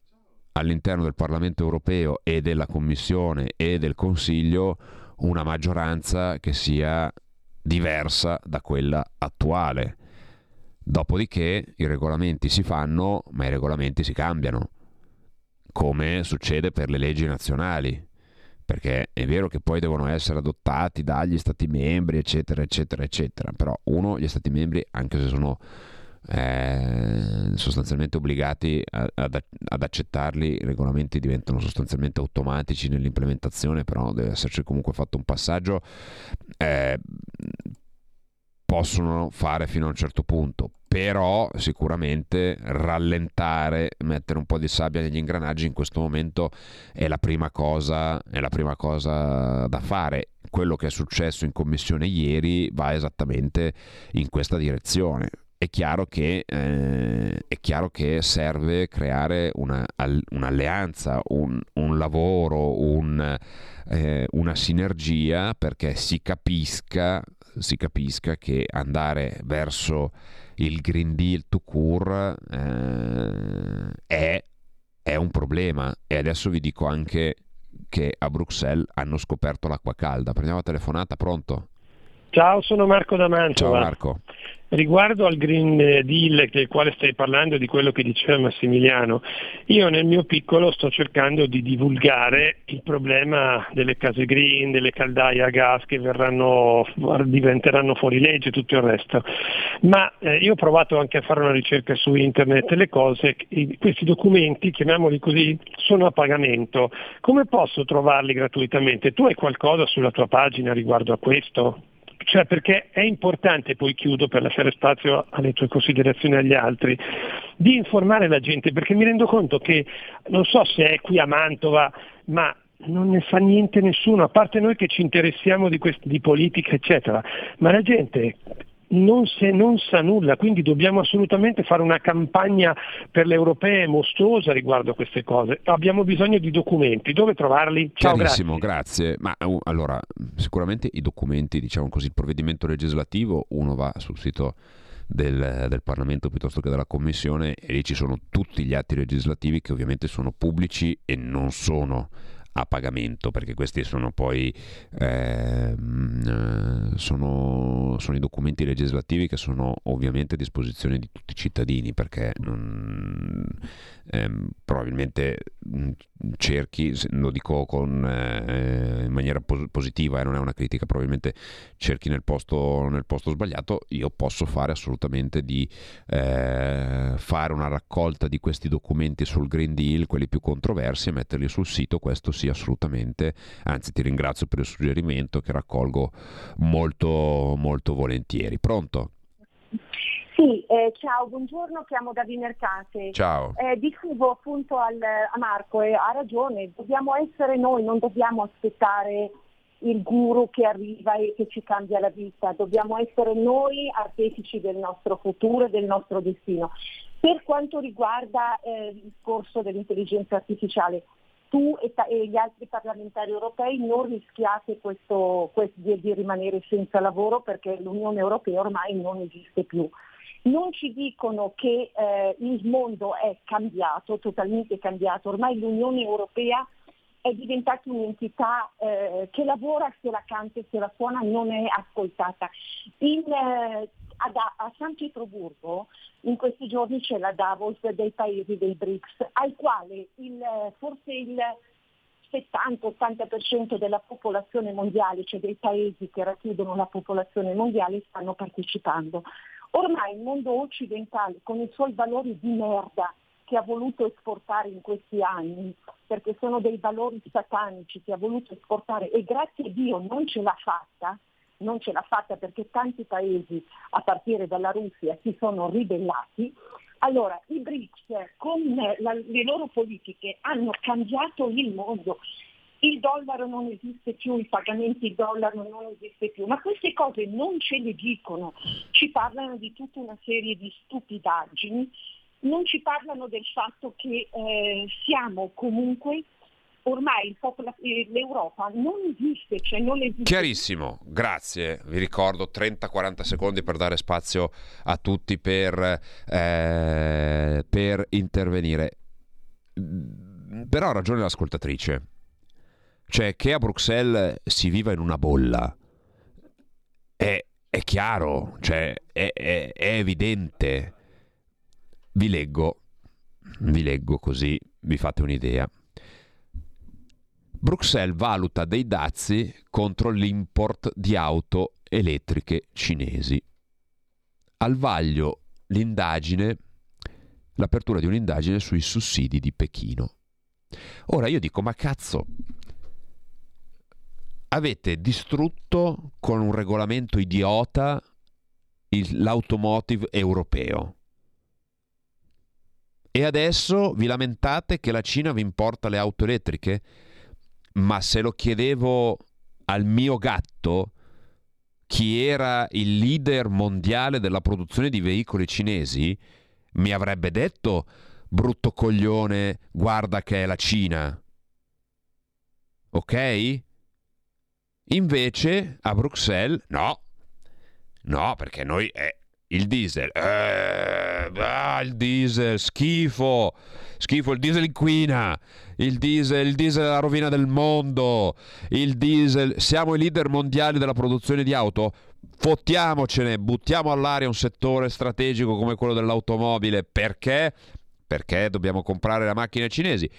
all'interno 0.53 1.03
del 1.03 1.15
Parlamento 1.15 1.63
europeo 1.63 2.19
e 2.23 2.41
della 2.41 2.65
Commissione 2.65 3.51
e 3.55 3.77
del 3.79 3.95
Consiglio 3.95 4.77
una 5.17 5.43
maggioranza 5.43 6.39
che 6.39 6.53
sia 6.53 7.11
diversa 7.67 8.39
da 8.43 8.61
quella 8.61 9.05
attuale. 9.17 9.97
Dopodiché 10.79 11.73
i 11.75 11.85
regolamenti 11.85 12.47
si 12.47 12.63
fanno, 12.63 13.23
ma 13.31 13.45
i 13.45 13.49
regolamenti 13.49 14.03
si 14.03 14.13
cambiano, 14.13 14.69
come 15.73 16.23
succede 16.23 16.71
per 16.71 16.89
le 16.89 16.97
leggi 16.97 17.25
nazionali 17.25 18.07
perché 18.67 19.11
è 19.13 19.25
vero 19.25 19.47
che 19.47 19.61
poi 19.61 19.79
devono 19.79 20.07
essere 20.07 20.39
adottati 20.39 21.01
dagli 21.01 21.37
stati 21.37 21.67
membri, 21.67 22.17
eccetera, 22.17 22.61
eccetera, 22.61 23.01
eccetera, 23.01 23.53
però 23.55 23.73
uno, 23.85 24.19
gli 24.19 24.27
stati 24.27 24.49
membri, 24.49 24.85
anche 24.91 25.17
se 25.21 25.29
sono 25.29 25.57
eh, 26.29 27.51
sostanzialmente 27.55 28.17
obbligati 28.17 28.83
ad, 28.89 29.11
ad, 29.13 29.83
accettarli, 29.83 30.55
i 30.55 30.65
regolamenti 30.65 31.19
diventano 31.19 31.59
sostanzialmente 31.59 32.19
automatici 32.19 32.89
nell'implementazione, 32.89 33.83
però 33.83 34.11
deve 34.11 34.31
esserci 34.31 34.63
comunque 34.63 34.93
fatto 34.93 35.17
un 35.17 35.23
passaggio. 35.23 35.81
Eh, 36.57 36.99
possono 38.65 39.29
fare 39.31 39.65
fino 39.65 39.85
a 39.85 39.89
un 39.89 39.95
certo 39.95 40.23
punto, 40.23 40.69
però 40.85 41.49
sicuramente 41.55 42.57
rallentare, 42.59 43.91
mettere 44.03 44.39
un 44.39 44.45
po' 44.45 44.57
di 44.57 44.67
sabbia 44.67 44.99
negli 44.99 45.15
ingranaggi 45.15 45.65
in 45.65 45.71
questo 45.71 46.01
momento 46.01 46.49
è 46.91 47.07
la 47.07 47.17
prima 47.17 47.49
cosa, 47.49 48.21
è 48.21 48.41
la 48.41 48.49
prima 48.49 48.75
cosa 48.75 49.67
da 49.67 49.79
fare. 49.79 50.31
Quello 50.49 50.75
che 50.75 50.87
è 50.87 50.89
successo 50.91 51.45
in 51.45 51.53
commissione 51.53 52.07
ieri 52.07 52.69
va 52.73 52.93
esattamente 52.93 53.73
in 54.11 54.27
questa 54.29 54.57
direzione. 54.57 55.29
È 55.59 55.69
chiaro 55.69 56.05
che, 56.05 56.43
eh, 56.45 57.45
è 57.47 57.59
chiaro 57.59 57.89
che 57.89 58.21
serve 58.21 58.87
creare 58.87 59.51
una, 59.55 59.83
un'alleanza, 60.29 61.19
un, 61.29 61.59
un 61.73 61.97
lavoro, 61.97 62.79
un, 62.79 63.35
eh, 63.89 64.27
una 64.31 64.55
sinergia 64.55 65.55
perché 65.57 65.95
si 65.95 66.21
capisca 66.21 67.23
si 67.59 67.75
capisca 67.75 68.35
che 68.35 68.65
andare 68.71 69.39
verso 69.43 70.11
il 70.55 70.79
Green 70.81 71.15
Deal 71.15 71.43
to 71.49 71.59
cure 71.63 72.35
eh, 72.51 73.91
è, 74.05 74.43
è 75.01 75.15
un 75.15 75.31
problema 75.31 75.93
e 76.05 76.17
adesso 76.17 76.49
vi 76.49 76.59
dico 76.59 76.85
anche 76.85 77.35
che 77.89 78.13
a 78.17 78.29
Bruxelles 78.29 78.85
hanno 78.93 79.17
scoperto 79.17 79.67
l'acqua 79.67 79.93
calda. 79.95 80.31
Prendiamo 80.31 80.57
la 80.57 80.63
telefonata, 80.63 81.15
pronto? 81.15 81.69
Ciao, 82.29 82.61
sono 82.61 82.85
Marco 82.85 83.15
D'Amantova. 83.15 83.71
Ciao 83.71 83.81
Marco. 83.81 84.19
Riguardo 84.69 85.25
al 85.25 85.37
Green 85.37 85.77
Deal 85.77 86.49
del 86.51 86.67
quale 86.67 86.91
stai 86.97 87.15
parlando, 87.15 87.57
di 87.57 87.67
quello 87.67 87.93
che 87.93 88.03
diceva 88.03 88.37
Massimiliano, 88.37 89.21
io 89.67 89.87
nel 89.87 90.05
mio 90.05 90.25
piccolo 90.25 90.71
sto 90.71 90.89
cercando 90.89 91.45
di 91.45 91.61
divulgare 91.61 92.57
il 92.65 92.81
problema 92.83 93.65
delle 93.71 93.95
case 93.95 94.25
green, 94.25 94.71
delle 94.71 94.91
caldaie 94.91 95.41
a 95.41 95.49
gas 95.49 95.85
che 95.85 95.99
verranno, 95.99 96.85
diventeranno 97.23 97.95
fuori 97.95 98.19
legge 98.19 98.49
e 98.49 98.51
tutto 98.51 98.75
il 98.75 98.81
resto. 98.81 99.23
Ma 99.83 100.11
eh, 100.19 100.35
io 100.39 100.51
ho 100.51 100.55
provato 100.55 100.99
anche 100.99 101.19
a 101.19 101.21
fare 101.21 101.39
una 101.39 101.51
ricerca 101.51 101.95
su 101.95 102.15
internet 102.15 102.69
le 102.71 102.89
cose, 102.89 103.37
questi 103.79 104.03
documenti, 104.03 104.71
chiamiamoli 104.71 105.17
così, 105.19 105.57
sono 105.77 106.07
a 106.07 106.11
pagamento. 106.11 106.91
Come 107.21 107.45
posso 107.45 107.85
trovarli 107.85 108.33
gratuitamente? 108.33 109.13
Tu 109.13 109.27
hai 109.27 109.33
qualcosa 109.33 109.85
sulla 109.85 110.11
tua 110.11 110.27
pagina 110.27 110.73
riguardo 110.73 111.13
a 111.13 111.17
questo? 111.17 111.81
Cioè 112.17 112.45
perché 112.45 112.87
è 112.91 113.01
importante, 113.01 113.75
poi 113.75 113.93
chiudo 113.93 114.27
per 114.27 114.41
lasciare 114.41 114.71
spazio 114.71 115.25
alle 115.29 115.53
tue 115.53 115.67
considerazioni 115.67 116.35
agli 116.35 116.53
altri, 116.53 116.97
di 117.55 117.75
informare 117.75 118.27
la 118.27 118.39
gente, 118.39 118.71
perché 118.71 118.93
mi 118.93 119.05
rendo 119.05 119.25
conto 119.25 119.59
che 119.59 119.85
non 120.27 120.43
so 120.43 120.63
se 120.65 120.89
è 120.89 120.99
qui 120.99 121.19
a 121.19 121.25
Mantova, 121.25 121.91
ma 122.25 122.53
non 122.85 123.09
ne 123.09 123.21
fa 123.21 123.37
niente 123.37 123.81
nessuno, 123.81 124.23
a 124.23 124.29
parte 124.29 124.59
noi 124.59 124.75
che 124.75 124.87
ci 124.87 125.01
interessiamo 125.01 125.69
di, 125.69 125.77
quest- 125.77 126.05
di 126.05 126.19
politica, 126.19 126.71
eccetera, 126.71 127.23
ma 127.59 127.71
la 127.71 127.81
gente 127.81 128.35
non, 128.89 129.25
se, 129.25 129.51
non 129.51 129.77
sa 129.77 130.01
nulla, 130.01 130.37
quindi 130.37 130.61
dobbiamo 130.61 131.01
assolutamente 131.01 131.63
fare 131.63 131.81
una 131.81 131.99
campagna 131.99 132.75
per 133.11 133.25
le 133.25 133.35
europee 133.35 133.87
mostruosa 133.87 134.53
riguardo 134.53 134.91
a 134.91 134.93
queste 134.93 135.23
cose. 135.23 135.59
Abbiamo 135.65 136.03
bisogno 136.03 136.37
di 136.37 136.51
documenti, 136.51 137.13
dove 137.13 137.33
trovarli? 137.33 137.91
Ciao, 137.93 138.13
Chiarissimo, 138.13 138.57
grazie. 138.57 139.15
grazie. 139.15 139.17
Ma 139.19 139.35
uh, 139.45 139.59
allora, 139.63 139.99
sicuramente 140.35 140.89
i 140.91 141.01
documenti, 141.01 141.59
diciamo 141.59 141.89
così, 141.89 142.07
il 142.07 142.13
provvedimento 142.13 142.67
legislativo, 142.67 143.45
uno 143.49 143.75
va 143.75 143.91
sul 143.97 144.17
sito 144.17 144.55
del, 145.07 145.67
del, 145.69 145.81
Parlamento 145.81 146.29
piuttosto 146.29 146.59
che 146.59 146.69
della 146.69 146.85
Commissione 146.85 147.53
e 147.55 147.73
lì 147.73 147.83
ci 147.83 147.95
sono 147.95 148.17
tutti 148.29 148.65
gli 148.65 148.73
atti 148.73 148.95
legislativi 148.95 149.61
che 149.61 149.71
ovviamente 149.71 150.07
sono 150.07 150.33
pubblici 150.37 150.97
e 151.05 151.15
non 151.15 151.51
sono 151.51 152.09
a 152.59 152.65
pagamento, 152.65 153.29
perché 153.29 153.53
questi 153.53 153.83
sono 153.83 154.11
poi 154.11 154.51
ehm, 154.97 156.95
sono, 156.95 157.97
sono, 157.99 158.17
i 158.17 158.19
documenti 158.19 158.65
legislativi 158.65 159.27
che 159.27 159.37
sono 159.37 159.75
ovviamente 159.83 160.33
a 160.33 160.37
disposizione 160.37 160.97
di 160.97 161.07
tutti 161.11 161.33
i 161.33 161.35
cittadini, 161.35 161.93
perché 161.93 162.33
non, 162.39 163.45
ehm, 164.09 164.49
probabilmente 164.65 165.37
mm, 165.67 165.91
cerchi, 166.37 166.93
lo 167.11 167.29
dico 167.29 167.65
con, 167.65 168.03
eh, 168.03 169.03
in 169.05 169.11
maniera 169.11 169.39
pos- 169.39 169.67
positiva 169.69 170.17
e 170.17 170.21
eh, 170.21 170.23
non 170.23 170.35
è 170.35 170.39
una 170.39 170.53
critica, 170.53 170.87
probabilmente 170.87 171.35
cerchi 171.77 172.09
nel 172.09 172.23
posto, 172.23 172.87
nel 172.89 173.05
posto 173.05 173.29
sbagliato, 173.29 173.81
io 173.89 174.09
posso 174.09 174.45
fare 174.45 174.71
assolutamente 174.71 175.43
di 175.43 175.69
eh, 176.07 177.13
fare 177.17 177.53
una 177.53 177.67
raccolta 177.67 178.27
di 178.27 178.39
questi 178.39 178.67
documenti 178.67 179.25
sul 179.25 179.47
Green 179.47 179.75
Deal, 179.75 180.07
quelli 180.07 180.27
più 180.27 180.39
controversi 180.39 181.09
e 181.09 181.11
metterli 181.11 181.47
sul 181.47 181.67
sito, 181.67 181.99
questo 181.99 182.31
sì 182.31 182.46
assolutamente, 182.49 183.33
anzi 183.63 183.91
ti 183.91 184.01
ringrazio 184.01 184.47
per 184.47 184.59
il 184.59 184.65
suggerimento 184.65 185.39
che 185.39 185.51
raccolgo 185.51 186.11
molto 186.57 187.55
molto 187.57 187.93
volentieri. 187.93 188.59
Pronto? 188.59 189.11
Sì, 190.35 190.63
eh, 190.67 190.93
ciao, 190.95 191.27
buongiorno, 191.27 191.83
chiamo 191.85 192.13
da 192.13 192.23
Vimercate. 192.23 193.11
Ciao. 193.11 193.53
Eh, 193.57 193.77
dicevo 193.79 194.31
appunto 194.31 194.77
al, 194.77 194.99
a 195.01 195.37
Marco, 195.39 195.81
e 195.81 195.93
ha 195.93 196.11
ragione, 196.13 196.71
dobbiamo 196.75 197.15
essere 197.15 197.57
noi, 197.57 197.83
non 197.83 197.97
dobbiamo 197.97 198.43
aspettare 198.43 199.31
il 199.79 200.01
guru 200.03 200.49
che 200.49 200.65
arriva 200.65 201.15
e 201.15 201.33
che 201.35 201.47
ci 201.47 201.63
cambia 201.63 201.99
la 201.99 202.09
vita, 202.09 202.53
dobbiamo 202.53 202.97
essere 202.97 203.33
noi 203.33 203.91
artefici 203.91 204.59
del 204.59 204.77
nostro 204.77 205.17
futuro 205.17 205.65
e 205.65 205.69
del 205.69 205.85
nostro 205.85 206.19
destino. 206.19 206.71
Per 207.19 207.41
quanto 207.43 207.79
riguarda 207.79 208.59
eh, 208.59 208.89
il 208.89 209.01
discorso 209.01 209.63
dell'intelligenza 209.63 210.35
artificiale, 210.35 211.03
tu 211.49 211.77
e, 211.81 211.93
ta- 211.93 212.05
e, 212.07 212.27
gli 212.27 212.37
altri 212.37 212.65
parlamentari 212.67 213.31
europei 213.31 213.77
non 213.77 214.03
rischiate 214.03 214.79
questo, 214.79 215.49
questo 215.53 215.75
di, 215.75 215.99
di 215.99 216.13
rimanere 216.13 216.61
senza 216.67 216.99
lavoro 216.99 217.41
perché 217.41 217.77
l'Unione 217.79 218.19
Europea 218.19 218.59
ormai 218.59 218.93
non 218.95 219.21
esiste 219.21 219.63
più 219.63 219.89
non 220.43 220.71
ci 220.71 220.93
dicono 220.93 221.53
che 221.55 221.91
eh, 221.93 222.35
il 222.39 222.65
mondo 222.67 223.15
è 223.15 223.37
cambiato, 223.43 224.17
totalmente 224.19 224.79
cambiato, 224.79 225.29
ormai 225.29 225.59
l'Unione 225.59 226.01
Europea 226.01 226.65
è 227.19 227.33
diventata 227.33 227.81
un'entità 227.85 228.71
eh, 228.77 229.27
che 229.31 229.43
lavora 229.43 229.93
se 230.01 230.09
la 230.09 230.23
canta 230.25 230.59
e 230.59 230.65
se 230.69 230.79
la 230.79 230.91
suona 230.95 231.19
non 231.21 231.51
è 231.51 231.65
ascoltata. 231.67 232.49
In, 232.99 233.23
eh, 233.31 233.89
a, 234.17 234.53
a, 234.57 234.71
San 234.77 234.95
Pietroburgo 234.95 235.87
in 236.21 236.35
questi 236.35 236.67
giorni 236.67 236.99
c'è 236.99 237.17
la 237.17 237.31
Davos 237.31 237.79
dei 237.79 238.11
paesi 238.11 238.57
dei 238.57 238.75
BRICS, 238.75 239.29
al 239.33 239.53
quale 239.55 240.07
il, 240.15 240.43
forse 240.77 241.13
il 241.13 241.37
70-80% 242.31 243.77
della 243.77 243.99
popolazione 243.99 244.73
mondiale, 244.73 245.23
cioè 245.23 245.39
dei 245.39 245.55
paesi 245.55 246.09
che 246.09 246.23
racchiudono 246.23 246.75
la 246.75 246.85
popolazione 246.85 247.53
mondiale, 247.53 248.03
stanno 248.09 248.33
partecipando. 248.33 249.23
Ormai 249.71 250.15
il 250.15 250.21
mondo 250.21 250.61
occidentale, 250.61 251.39
con 251.43 251.59
i 251.59 251.69
suoi 251.73 251.93
valori 251.93 252.37
di 252.39 252.51
merda 252.51 253.13
che 253.43 253.55
ha 253.55 253.61
voluto 253.61 254.05
esportare 254.05 254.67
in 254.67 254.81
questi 254.81 255.21
anni, 255.21 255.73
perché 256.05 256.35
sono 256.39 256.59
dei 256.59 256.77
valori 256.77 257.21
satanici 257.31 258.01
che 258.03 258.11
ha 258.11 258.17
voluto 258.17 258.53
esportare 258.53 259.09
e 259.09 259.23
grazie 259.23 259.65
a 259.65 259.69
Dio 259.69 259.99
non 259.99 260.27
ce 260.27 260.41
l'ha 260.41 260.55
fatta, 260.59 261.17
non 261.57 261.79
ce 261.79 261.91
l'ha 261.91 262.05
fatta 262.07 262.35
perché 262.35 262.69
tanti 262.69 263.05
paesi, 263.05 263.63
a 263.91 264.01
partire 264.01 264.47
dalla 264.47 264.71
Russia, 264.71 265.17
si 265.21 265.35
sono 265.39 265.69
ribellati, 265.69 266.53
allora 266.99 267.39
i 267.47 267.59
BRICS 267.59 268.35
con 268.37 268.61
la, 268.99 269.13
le 269.13 269.43
loro 269.43 269.67
politiche 269.67 270.37
hanno 270.41 270.71
cambiato 270.81 271.47
il 271.49 271.73
mondo. 271.73 272.19
Il 272.79 272.99
dollaro 272.99 273.47
non 273.47 273.65
esiste 273.67 274.13
più, 274.13 274.37
i 274.37 274.45
pagamenti 274.45 275.07
in 275.07 275.15
dollaro 275.15 275.67
non 275.67 275.85
esiste 275.93 276.29
più, 276.29 276.45
ma 276.45 276.61
queste 276.61 276.93
cose 276.93 277.25
non 277.25 277.59
ce 277.59 277.79
le 277.79 277.93
dicono, 277.93 278.53
ci 278.91 279.09
parlano 279.09 279.57
di 279.57 279.73
tutta 279.73 279.99
una 279.99 280.17
serie 280.23 280.55
di 280.55 280.71
stupidaggini, 280.83 281.89
non 282.41 282.65
ci 282.65 282.79
parlano 282.81 283.27
del 283.27 283.45
fatto 283.45 283.93
che 283.95 284.29
eh, 284.31 284.85
siamo 285.05 285.49
comunque 285.55 286.23
ormai 286.89 287.35
popolo, 287.39 287.73
eh, 287.81 288.07
l'Europa 288.11 288.69
non 288.73 288.95
esiste, 289.11 289.59
cioè 289.61 289.79
non 289.79 290.01
esiste. 290.01 290.23
Chiarissimo, 290.23 290.99
grazie. 291.03 291.81
Vi 291.85 291.97
ricordo 291.97 292.49
30-40 292.53 293.21
secondi 293.21 293.63
per 293.63 293.77
dare 293.77 293.97
spazio 293.97 294.51
a 294.83 294.97
tutti 294.97 295.39
per, 295.39 295.99
eh, 296.27 297.65
per 297.67 298.05
intervenire. 298.09 298.97
Però 299.73 300.89
ha 300.89 300.93
ragione 300.93 301.21
l'ascoltatrice. 301.21 302.05
Cioè 303.09 303.35
che 303.35 303.53
a 303.53 303.57
Bruxelles 303.57 304.37
si 304.43 304.69
viva 304.69 304.91
in 304.91 304.99
una 304.99 305.17
bolla 305.17 305.73
è, 307.15 307.45
è 307.69 307.79
chiaro, 307.79 308.57
cioè 308.59 308.93
è, 309.11 309.31
è, 309.33 309.71
è 309.73 309.97
evidente. 309.97 310.93
Vi 312.11 312.29
leggo, 312.29 312.81
vi 313.59 313.83
leggo 313.83 314.17
così 314.17 314.59
vi 314.87 314.97
fate 314.97 315.21
un'idea. 315.21 315.69
Bruxelles 317.67 318.15
valuta 318.15 318.63
dei 318.63 318.87
dazi 318.87 319.53
contro 319.69 320.09
l'import 320.09 320.89
di 320.95 321.17
auto 321.17 321.73
elettriche 321.83 322.69
cinesi. 322.71 323.43
Al 324.59 324.77
vaglio 324.77 325.41
l'indagine, 325.67 326.57
l'apertura 327.55 327.99
di 327.99 328.05
un'indagine 328.05 328.61
sui 328.61 328.79
sussidi 328.79 329.41
di 329.41 329.51
Pechino. 329.51 330.13
Ora 331.07 331.27
io 331.27 331.41
dico, 331.41 331.61
ma 331.61 331.73
cazzo, 331.73 332.25
avete 334.47 335.01
distrutto 335.01 336.13
con 336.21 336.39
un 336.39 336.53
regolamento 336.53 337.19
idiota 337.19 338.01
il, 338.87 339.21
l'automotive 339.21 340.07
europeo. 340.09 340.95
E 343.11 343.23
adesso 343.25 343.91
vi 343.91 344.05
lamentate 344.05 344.79
che 344.79 344.93
la 344.93 345.01
Cina 345.01 345.33
vi 345.33 345.41
importa 345.41 345.89
le 345.89 345.97
auto 345.97 346.23
elettriche? 346.23 346.81
Ma 347.77 348.01
se 348.01 348.21
lo 348.21 348.31
chiedevo 348.31 349.17
al 349.65 349.85
mio 349.85 350.17
gatto, 350.17 350.91
chi 351.85 352.23
era 352.25 352.67
il 352.71 352.97
leader 352.97 353.49
mondiale 353.49 354.19
della 354.19 354.41
produzione 354.41 354.89
di 354.89 354.99
veicoli 354.99 355.47
cinesi, 355.47 356.17
mi 356.73 356.91
avrebbe 356.91 357.31
detto, 357.31 357.85
brutto 358.27 358.71
coglione, 358.71 359.59
guarda 359.71 360.21
che 360.21 360.43
è 360.43 360.45
la 360.45 360.55
Cina. 360.55 361.21
Ok? 362.89 363.61
Invece 364.89 365.77
a 365.81 365.93
Bruxelles 365.93 366.63
no, 366.69 367.01
no 368.03 368.35
perché 368.37 368.63
noi 368.63 368.87
è 368.87 369.15
il 369.49 369.67
diesel, 369.67 370.09
eh, 370.13 371.31
ah, 371.33 371.81
il 371.81 371.95
diesel, 371.95 372.59
schifo, 372.59 373.53
schifo, 373.97 374.33
il 374.33 374.39
diesel 374.39 374.65
inquina, 374.65 375.39
il 375.77 375.97
diesel, 375.97 376.47
il 376.47 376.55
diesel 376.55 376.83
è 376.83 376.87
la 376.87 376.99
rovina 376.99 377.29
del 377.29 377.47
mondo, 377.47 378.35
il 378.69 378.97
diesel, 378.97 379.55
siamo 379.57 379.95
i 379.95 379.99
leader 379.99 380.27
mondiali 380.27 380.79
della 380.79 380.93
produzione 380.93 381.43
di 381.43 381.53
auto, 381.53 381.93
fottiamocene, 382.35 383.39
buttiamo 383.39 383.91
all'aria 383.91 384.27
un 384.27 384.33
settore 384.33 384.89
strategico 384.89 385.57
come 385.57 385.75
quello 385.75 385.93
dell'automobile, 385.93 386.83
perché? 386.83 387.53
Perché 388.05 388.49
dobbiamo 388.49 388.83
comprare 388.83 389.25
le 389.25 389.33
macchine 389.33 389.69
cinesi 389.69 390.09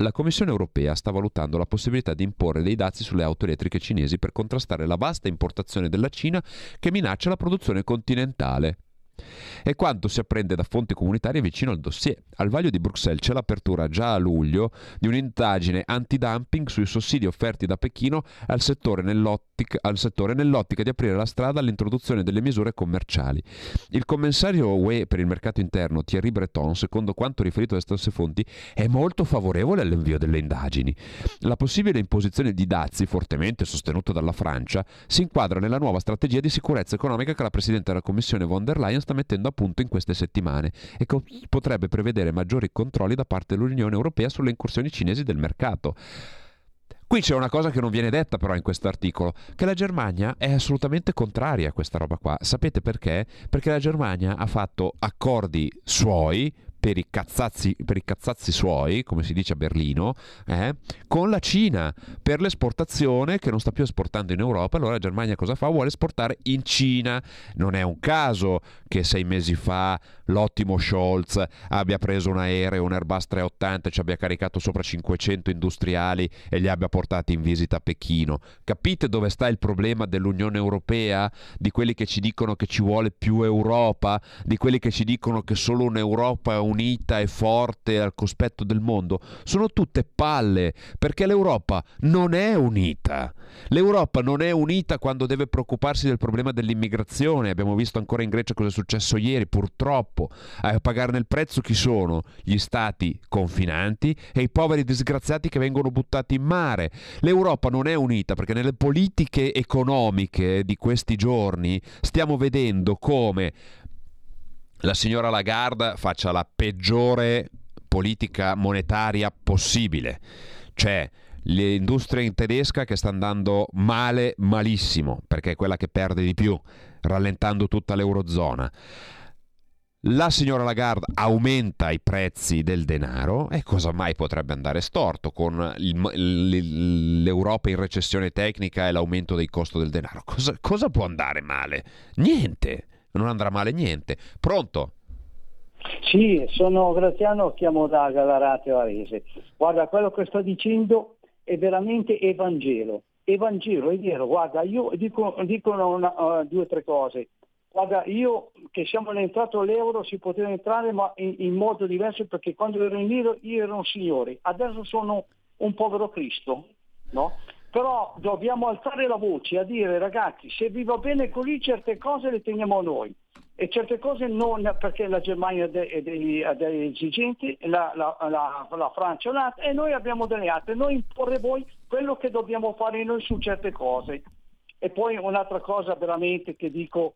la 0.00 0.12
Commissione 0.12 0.50
europea 0.52 0.94
sta 0.94 1.10
valutando 1.10 1.58
la 1.58 1.66
possibilità 1.66 2.14
di 2.14 2.22
imporre 2.22 2.62
dei 2.62 2.76
dazi 2.76 3.02
sulle 3.02 3.24
auto 3.24 3.46
elettriche 3.46 3.80
cinesi 3.80 4.18
per 4.18 4.32
contrastare 4.32 4.86
la 4.86 4.94
vasta 4.94 5.26
importazione 5.26 5.88
della 5.88 6.08
Cina 6.08 6.42
che 6.78 6.90
minaccia 6.92 7.28
la 7.28 7.36
produzione 7.36 7.82
continentale. 7.82 8.78
È 9.62 9.74
quanto 9.74 10.08
si 10.08 10.20
apprende 10.20 10.54
da 10.54 10.64
fonti 10.68 10.94
comunitarie 10.94 11.40
vicino 11.40 11.70
al 11.70 11.80
dossier. 11.80 12.16
Al 12.36 12.48
vaglio 12.48 12.70
di 12.70 12.78
Bruxelles 12.78 13.20
c'è 13.20 13.32
l'apertura 13.32 13.88
già 13.88 14.14
a 14.14 14.18
luglio 14.18 14.70
di 14.98 15.08
un'indagine 15.08 15.82
anti-dumping 15.84 16.68
sui 16.68 16.86
sussidi 16.86 17.26
offerti 17.26 17.66
da 17.66 17.76
Pechino 17.76 18.22
al 18.46 18.60
settore, 18.60 19.02
al 19.80 19.98
settore 19.98 20.34
nell'ottica 20.34 20.82
di 20.82 20.90
aprire 20.90 21.14
la 21.14 21.26
strada 21.26 21.60
all'introduzione 21.60 22.22
delle 22.22 22.40
misure 22.40 22.74
commerciali. 22.74 23.42
Il 23.90 24.04
commissario 24.04 24.74
UE 24.76 25.06
per 25.06 25.18
il 25.18 25.26
mercato 25.26 25.60
interno 25.60 26.04
Thierry 26.04 26.30
Breton, 26.30 26.74
secondo 26.74 27.14
quanto 27.14 27.42
riferito 27.42 27.74
da 27.74 27.80
stesse 27.80 28.10
fonti, 28.10 28.44
è 28.74 28.86
molto 28.86 29.24
favorevole 29.24 29.82
all'invio 29.82 30.18
delle 30.18 30.38
indagini. 30.38 30.94
La 31.40 31.56
possibile 31.56 31.98
imposizione 31.98 32.52
di 32.52 32.66
dazi, 32.66 33.06
fortemente 33.06 33.64
sostenuta 33.64 34.12
dalla 34.12 34.32
Francia, 34.32 34.84
si 35.06 35.22
inquadra 35.22 35.60
nella 35.60 35.78
nuova 35.78 35.98
strategia 36.00 36.40
di 36.40 36.48
sicurezza 36.48 36.94
economica 36.94 37.34
che 37.34 37.42
la 37.42 37.50
Presidente 37.50 37.90
della 37.90 38.02
Commissione 38.02 38.44
von 38.44 38.64
der 38.64 38.78
Leyen 38.78 39.00
sta 39.08 39.14
mettendo 39.14 39.48
a 39.48 39.52
punto 39.52 39.80
in 39.80 39.88
queste 39.88 40.12
settimane 40.12 40.70
e 40.98 41.06
che 41.06 41.22
potrebbe 41.48 41.88
prevedere 41.88 42.30
maggiori 42.30 42.68
controlli 42.70 43.14
da 43.14 43.24
parte 43.24 43.56
dell'Unione 43.56 43.94
Europea 43.94 44.28
sulle 44.28 44.50
incursioni 44.50 44.90
cinesi 44.90 45.22
del 45.22 45.38
mercato. 45.38 45.94
Qui 47.06 47.22
c'è 47.22 47.34
una 47.34 47.48
cosa 47.48 47.70
che 47.70 47.80
non 47.80 47.90
viene 47.90 48.10
detta 48.10 48.36
però 48.36 48.54
in 48.54 48.60
questo 48.60 48.86
articolo, 48.86 49.32
che 49.54 49.64
la 49.64 49.72
Germania 49.72 50.34
è 50.36 50.52
assolutamente 50.52 51.14
contraria 51.14 51.70
a 51.70 51.72
questa 51.72 51.96
roba 51.96 52.18
qua. 52.18 52.36
Sapete 52.40 52.82
perché? 52.82 53.26
Perché 53.48 53.70
la 53.70 53.78
Germania 53.78 54.36
ha 54.36 54.46
fatto 54.46 54.92
accordi 54.98 55.72
suoi 55.82 56.52
per 56.78 56.98
i, 56.98 57.06
cazzazzi, 57.10 57.76
per 57.84 57.96
i 57.96 58.04
cazzazzi 58.04 58.52
suoi, 58.52 59.02
come 59.02 59.22
si 59.22 59.32
dice 59.32 59.54
a 59.54 59.56
Berlino, 59.56 60.14
eh, 60.46 60.74
con 61.06 61.30
la 61.30 61.38
Cina 61.38 61.92
per 62.22 62.40
l'esportazione 62.40 63.38
che 63.38 63.50
non 63.50 63.60
sta 63.60 63.72
più 63.72 63.84
esportando 63.84 64.32
in 64.32 64.40
Europa. 64.40 64.76
Allora 64.76 64.92
la 64.92 64.98
Germania 64.98 65.34
cosa 65.34 65.54
fa? 65.54 65.68
Vuole 65.68 65.88
esportare 65.88 66.38
in 66.44 66.62
Cina. 66.62 67.22
Non 67.54 67.74
è 67.74 67.82
un 67.82 67.98
caso 68.00 68.60
che 68.86 69.04
sei 69.04 69.24
mesi 69.24 69.54
fa 69.54 69.98
l'ottimo 70.28 70.78
Scholz 70.78 71.42
abbia 71.68 71.98
preso 71.98 72.30
un 72.30 72.38
aereo, 72.38 72.84
un 72.84 72.92
Airbus 72.92 73.26
380, 73.26 73.90
ci 73.90 74.00
abbia 74.00 74.16
caricato 74.16 74.58
sopra 74.58 74.82
500 74.82 75.50
industriali 75.50 76.28
e 76.48 76.58
li 76.58 76.68
abbia 76.68 76.88
portati 76.88 77.32
in 77.32 77.42
visita 77.42 77.76
a 77.76 77.80
Pechino. 77.80 78.40
Capite 78.64 79.08
dove 79.08 79.30
sta 79.30 79.48
il 79.48 79.58
problema 79.58 80.06
dell'Unione 80.06 80.58
Europea? 80.58 81.30
Di 81.58 81.70
quelli 81.70 81.94
che 81.94 82.06
ci 82.06 82.20
dicono 82.20 82.56
che 82.56 82.66
ci 82.66 82.82
vuole 82.82 83.10
più 83.10 83.42
Europa, 83.42 84.20
di 84.44 84.56
quelli 84.56 84.78
che 84.78 84.90
ci 84.90 85.04
dicono 85.04 85.42
che 85.42 85.54
solo 85.54 85.84
un'Europa 85.84 86.54
è 86.54 86.58
un 86.58 86.67
unita 86.68 87.20
e 87.20 87.26
forte 87.26 88.00
al 88.00 88.14
cospetto 88.14 88.64
del 88.64 88.80
mondo, 88.80 89.20
sono 89.44 89.68
tutte 89.68 90.04
palle, 90.04 90.74
perché 90.98 91.26
l'Europa 91.26 91.82
non 92.00 92.34
è 92.34 92.54
unita. 92.54 93.32
L'Europa 93.68 94.20
non 94.20 94.40
è 94.40 94.50
unita 94.50 94.98
quando 94.98 95.26
deve 95.26 95.46
preoccuparsi 95.46 96.06
del 96.06 96.16
problema 96.16 96.52
dell'immigrazione. 96.52 97.50
Abbiamo 97.50 97.74
visto 97.74 97.98
ancora 97.98 98.22
in 98.22 98.30
Grecia 98.30 98.54
cosa 98.54 98.68
è 98.68 98.72
successo 98.72 99.16
ieri, 99.16 99.46
purtroppo. 99.46 100.28
A 100.60 100.78
pagarne 100.80 101.18
il 101.18 101.26
prezzo 101.26 101.60
chi 101.60 101.74
sono? 101.74 102.22
Gli 102.42 102.58
stati 102.58 103.18
confinanti 103.28 104.16
e 104.32 104.42
i 104.42 104.50
poveri 104.50 104.84
disgraziati 104.84 105.48
che 105.48 105.58
vengono 105.58 105.90
buttati 105.90 106.34
in 106.34 106.42
mare. 106.42 106.90
L'Europa 107.20 107.68
non 107.68 107.86
è 107.86 107.94
unita 107.94 108.34
perché 108.34 108.54
nelle 108.54 108.72
politiche 108.72 109.52
economiche 109.52 110.62
di 110.64 110.76
questi 110.76 111.16
giorni 111.16 111.80
stiamo 112.00 112.36
vedendo 112.36 112.96
come 112.96 113.52
la 114.78 114.94
signora 114.94 115.30
Lagarde 115.30 115.94
faccia 115.96 116.30
la 116.32 116.48
peggiore 116.50 117.50
politica 117.88 118.54
monetaria 118.54 119.30
possibile. 119.30 120.20
Cioè, 120.74 121.10
l'industria 121.44 122.30
tedesca 122.32 122.84
che 122.84 122.96
sta 122.96 123.08
andando 123.08 123.66
male, 123.72 124.34
malissimo, 124.38 125.20
perché 125.26 125.52
è 125.52 125.56
quella 125.56 125.76
che 125.76 125.88
perde 125.88 126.22
di 126.22 126.34
più, 126.34 126.58
rallentando 127.00 127.66
tutta 127.66 127.94
l'Eurozona. 127.94 128.70
La 130.02 130.30
signora 130.30 130.62
Lagarde 130.62 131.06
aumenta 131.14 131.90
i 131.90 131.98
prezzi 131.98 132.62
del 132.62 132.84
denaro 132.84 133.50
e 133.50 133.64
cosa 133.64 133.90
mai 133.90 134.14
potrebbe 134.14 134.52
andare 134.52 134.80
storto 134.80 135.32
con 135.32 135.74
il, 135.78 137.22
l'Europa 137.24 137.68
in 137.68 137.76
recessione 137.76 138.30
tecnica 138.30 138.86
e 138.86 138.92
l'aumento 138.92 139.34
dei 139.34 139.48
costi 139.48 139.76
del 139.78 139.90
denaro? 139.90 140.22
Cosa, 140.24 140.56
cosa 140.60 140.88
può 140.88 141.04
andare 141.04 141.40
male? 141.40 141.84
Niente 142.14 142.87
non 143.12 143.28
andrà 143.28 143.50
male 143.50 143.72
niente. 143.72 144.16
Pronto? 144.40 144.92
Sì, 146.10 146.44
sono 146.48 146.92
Graziano, 146.92 147.54
chiamo 147.54 147.86
da 147.86 148.10
Galarate 148.10 148.70
Varese. 148.70 149.24
Guarda, 149.56 149.88
quello 149.88 150.10
che 150.10 150.24
sto 150.26 150.42
dicendo 150.42 151.16
è 151.44 151.56
veramente 151.56 152.18
Evangelo. 152.18 153.02
Evangelo, 153.24 153.90
è 153.90 153.98
vero, 153.98 154.26
guarda, 154.26 154.62
io 154.62 154.90
dico, 154.94 155.34
dicono 155.44 155.88
una, 155.88 156.14
uh, 156.16 156.44
due 156.44 156.62
o 156.62 156.66
tre 156.66 156.82
cose. 156.82 157.28
Guarda, 157.70 158.02
io 158.06 158.52
che 158.70 158.86
siamo 158.86 159.12
entrato 159.12 159.60
all'euro 159.60 160.02
si 160.02 160.18
poteva 160.18 160.48
entrare 160.48 160.92
ma 160.92 161.12
in, 161.16 161.34
in, 161.38 161.54
modo 161.54 161.86
diverso 161.86 162.26
perché 162.26 162.54
quando 162.54 162.82
ero 162.82 162.98
in 162.98 163.12
euro 163.12 163.36
io 163.42 163.62
ero 163.62 163.76
un 163.76 163.84
signore, 163.84 164.38
adesso 164.42 164.82
sono 164.84 165.26
un 165.58 165.74
povero 165.74 166.08
Cristo, 166.08 166.64
no? 167.10 167.32
Però 167.70 168.14
dobbiamo 168.18 168.68
alzare 168.68 169.06
la 169.06 169.16
voce 169.16 169.58
a 169.58 169.62
dire 169.62 169.98
ragazzi 169.98 170.48
se 170.50 170.70
vi 170.70 170.84
va 170.84 170.96
bene 170.96 171.28
così 171.28 171.60
certe 171.60 171.98
cose 171.98 172.30
le 172.30 172.42
teniamo 172.42 172.80
noi 172.80 173.14
e 173.60 173.68
certe 173.68 173.98
cose 173.98 174.28
non 174.28 174.72
perché 174.78 175.08
la 175.08 175.18
Germania 175.18 175.66
degli, 175.66 176.44
degli 176.44 176.92
esigenti, 176.92 177.58
la, 177.62 177.90
la, 177.96 178.16
la, 178.30 178.68
la 178.70 178.92
Francia 178.94 179.30
un'altra 179.30 179.64
e 179.64 179.72
noi 179.72 179.92
abbiamo 179.92 180.26
delle 180.26 180.48
altre, 180.48 180.76
noi 180.76 180.94
imporre 180.94 181.40
voi 181.40 181.66
quello 181.88 182.16
che 182.16 182.30
dobbiamo 182.30 182.74
fare 182.74 183.02
noi 183.02 183.20
su 183.20 183.36
certe 183.40 183.72
cose. 183.72 184.22
E 184.78 184.90
poi 184.90 185.16
un'altra 185.16 185.58
cosa 185.58 185.96
veramente 185.96 186.54
che 186.54 186.70
dico 186.70 187.14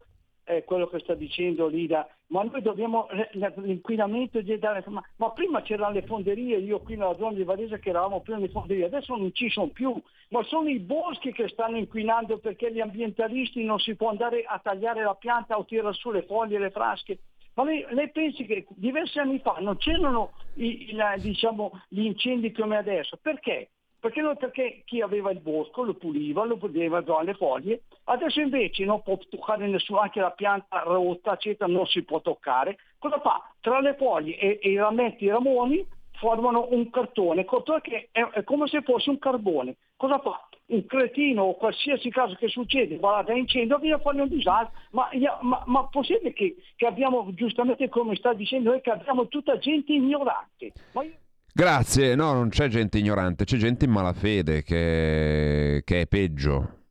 eh, 0.57 0.65
quello 0.65 0.87
che 0.89 0.99
sta 1.01 1.15
dicendo 1.15 1.67
Lida, 1.67 2.09
ma 2.29 2.43
noi 2.43 2.63
dobbiamo 2.63 3.09
l'inquinamento 3.33 4.41
di 4.41 4.59
dare, 4.59 4.83
ma, 4.89 5.03
ma, 5.17 5.31
prima 5.31 5.63
c'erano 5.63 5.93
le 5.93 6.03
fonderie, 6.03 6.59
io 6.59 6.81
qui 6.81 6.97
nella 6.97 7.17
zona 7.17 7.33
di 7.35 7.45
Varese 7.45 7.79
che 7.79 7.91
eravamo 7.91 8.21
prima 8.21 8.39
le 8.39 8.49
fonderie, 8.49 8.85
adesso 8.85 9.17
non 9.17 9.33
ci 9.33 9.51
sono 9.51 9.69
più, 9.69 9.95
ma 10.29 10.43
sono 10.45 10.69
i 10.69 10.79
boschi 10.79 11.33
che 11.33 11.49
stanno 11.49 11.77
inquinando 11.77 12.39
perché 12.39 12.73
gli 12.73 12.81
ambientalisti 12.81 13.65
non 13.65 13.79
si 13.79 13.95
può 13.97 14.09
andare 14.09 14.45
a 14.45 14.59
tagliare 14.59 15.03
la 15.03 15.15
pianta 15.15 15.59
o 15.59 15.65
tirare 15.65 15.95
su 15.95 16.11
le 16.11 16.23
foglie, 16.23 16.59
le 16.59 16.71
frasche. 16.71 17.19
Ma 17.55 17.65
lei, 17.65 17.85
lei 17.91 18.11
pensi 18.11 18.47
che 18.47 18.67
diversi 18.71 19.19
anni 19.19 19.39
fa 19.39 19.57
non 19.61 19.77
c'erano 19.77 20.33
i, 20.55 20.91
i, 20.91 21.21
diciamo, 21.21 21.83
gli 21.89 22.05
incendi 22.05 22.51
come 22.51 22.79
adesso? 22.79 23.19
Perché? 23.21 23.71
Perché, 24.03 24.21
noi, 24.21 24.37
perché 24.37 24.83
chi 24.85 25.01
aveva 25.01 25.31
il 25.31 25.39
bosco 25.39 25.85
lo 25.85 25.95
puliva, 25.95 26.43
lo 26.45 26.57
poteva 26.57 27.01
dare 27.03 27.25
le 27.25 27.35
foglie, 27.35 27.83
adesso 28.07 28.41
invece 28.41 28.85
non 28.85 29.01
può 29.01 29.17
toccare 29.17 29.69
nessuno, 29.69 30.01
anche 30.01 30.19
la 30.19 30.33
pianta 30.33 30.81
rotta, 30.81 31.35
eccetera, 31.35 31.71
non 31.71 31.87
si 31.87 32.03
può 32.03 32.21
toccare. 32.21 32.79
Cosa 32.99 33.21
fa? 33.21 33.41
Tra 33.61 33.79
le 33.79 33.95
foglie 33.95 34.37
e, 34.39 34.59
e 34.61 34.71
i 34.71 34.77
rametti, 34.77 35.27
i 35.27 35.29
ramoni, 35.29 35.87
formano 36.15 36.67
un 36.71 36.91
cartone, 36.91 37.45
cartone 37.45 37.81
che 37.81 38.09
è, 38.11 38.25
è, 38.25 38.43
come 38.43 38.67
se 38.67 38.83
fosse 38.83 39.09
un 39.09 39.21
carbone. 39.21 39.77
Cosa 39.97 40.19
fa? 40.19 40.49
Un 40.67 40.85
cretino 40.85 41.45
o 41.45 41.55
qualsiasi 41.55 42.11
caso 42.11 42.35
che 42.35 42.49
succede, 42.49 42.97
guarda, 42.97 43.33
incendio, 43.33 43.79
viene 43.79 43.95
a 43.95 44.01
fare 44.01 44.21
un 44.21 44.27
disastro, 44.27 44.77
ma, 44.91 45.11
ma, 45.43 45.63
ma 45.67 45.87
possibile 45.87 46.33
che, 46.33 46.57
che, 46.75 46.87
abbiamo, 46.87 47.33
giustamente 47.35 47.89
come 47.89 48.17
sta 48.17 48.33
dicendo, 48.33 48.81
che 48.81 48.91
abbiamo 48.91 49.29
tutta 49.29 49.59
gente 49.59 49.93
ignorante. 49.93 50.73
Ma 50.91 51.05
io... 51.05 51.21
Grazie, 51.55 52.15
no, 52.15 52.33
non 52.33 52.49
c'è 52.49 52.69
gente 52.69 52.97
ignorante, 52.97 53.45
c'è 53.45 53.59
gente 53.59 53.85
in 53.85 53.91
malafede 53.91 54.63
che, 54.63 55.83
che 55.85 56.01
è 56.01 56.07
peggio, 56.07 56.85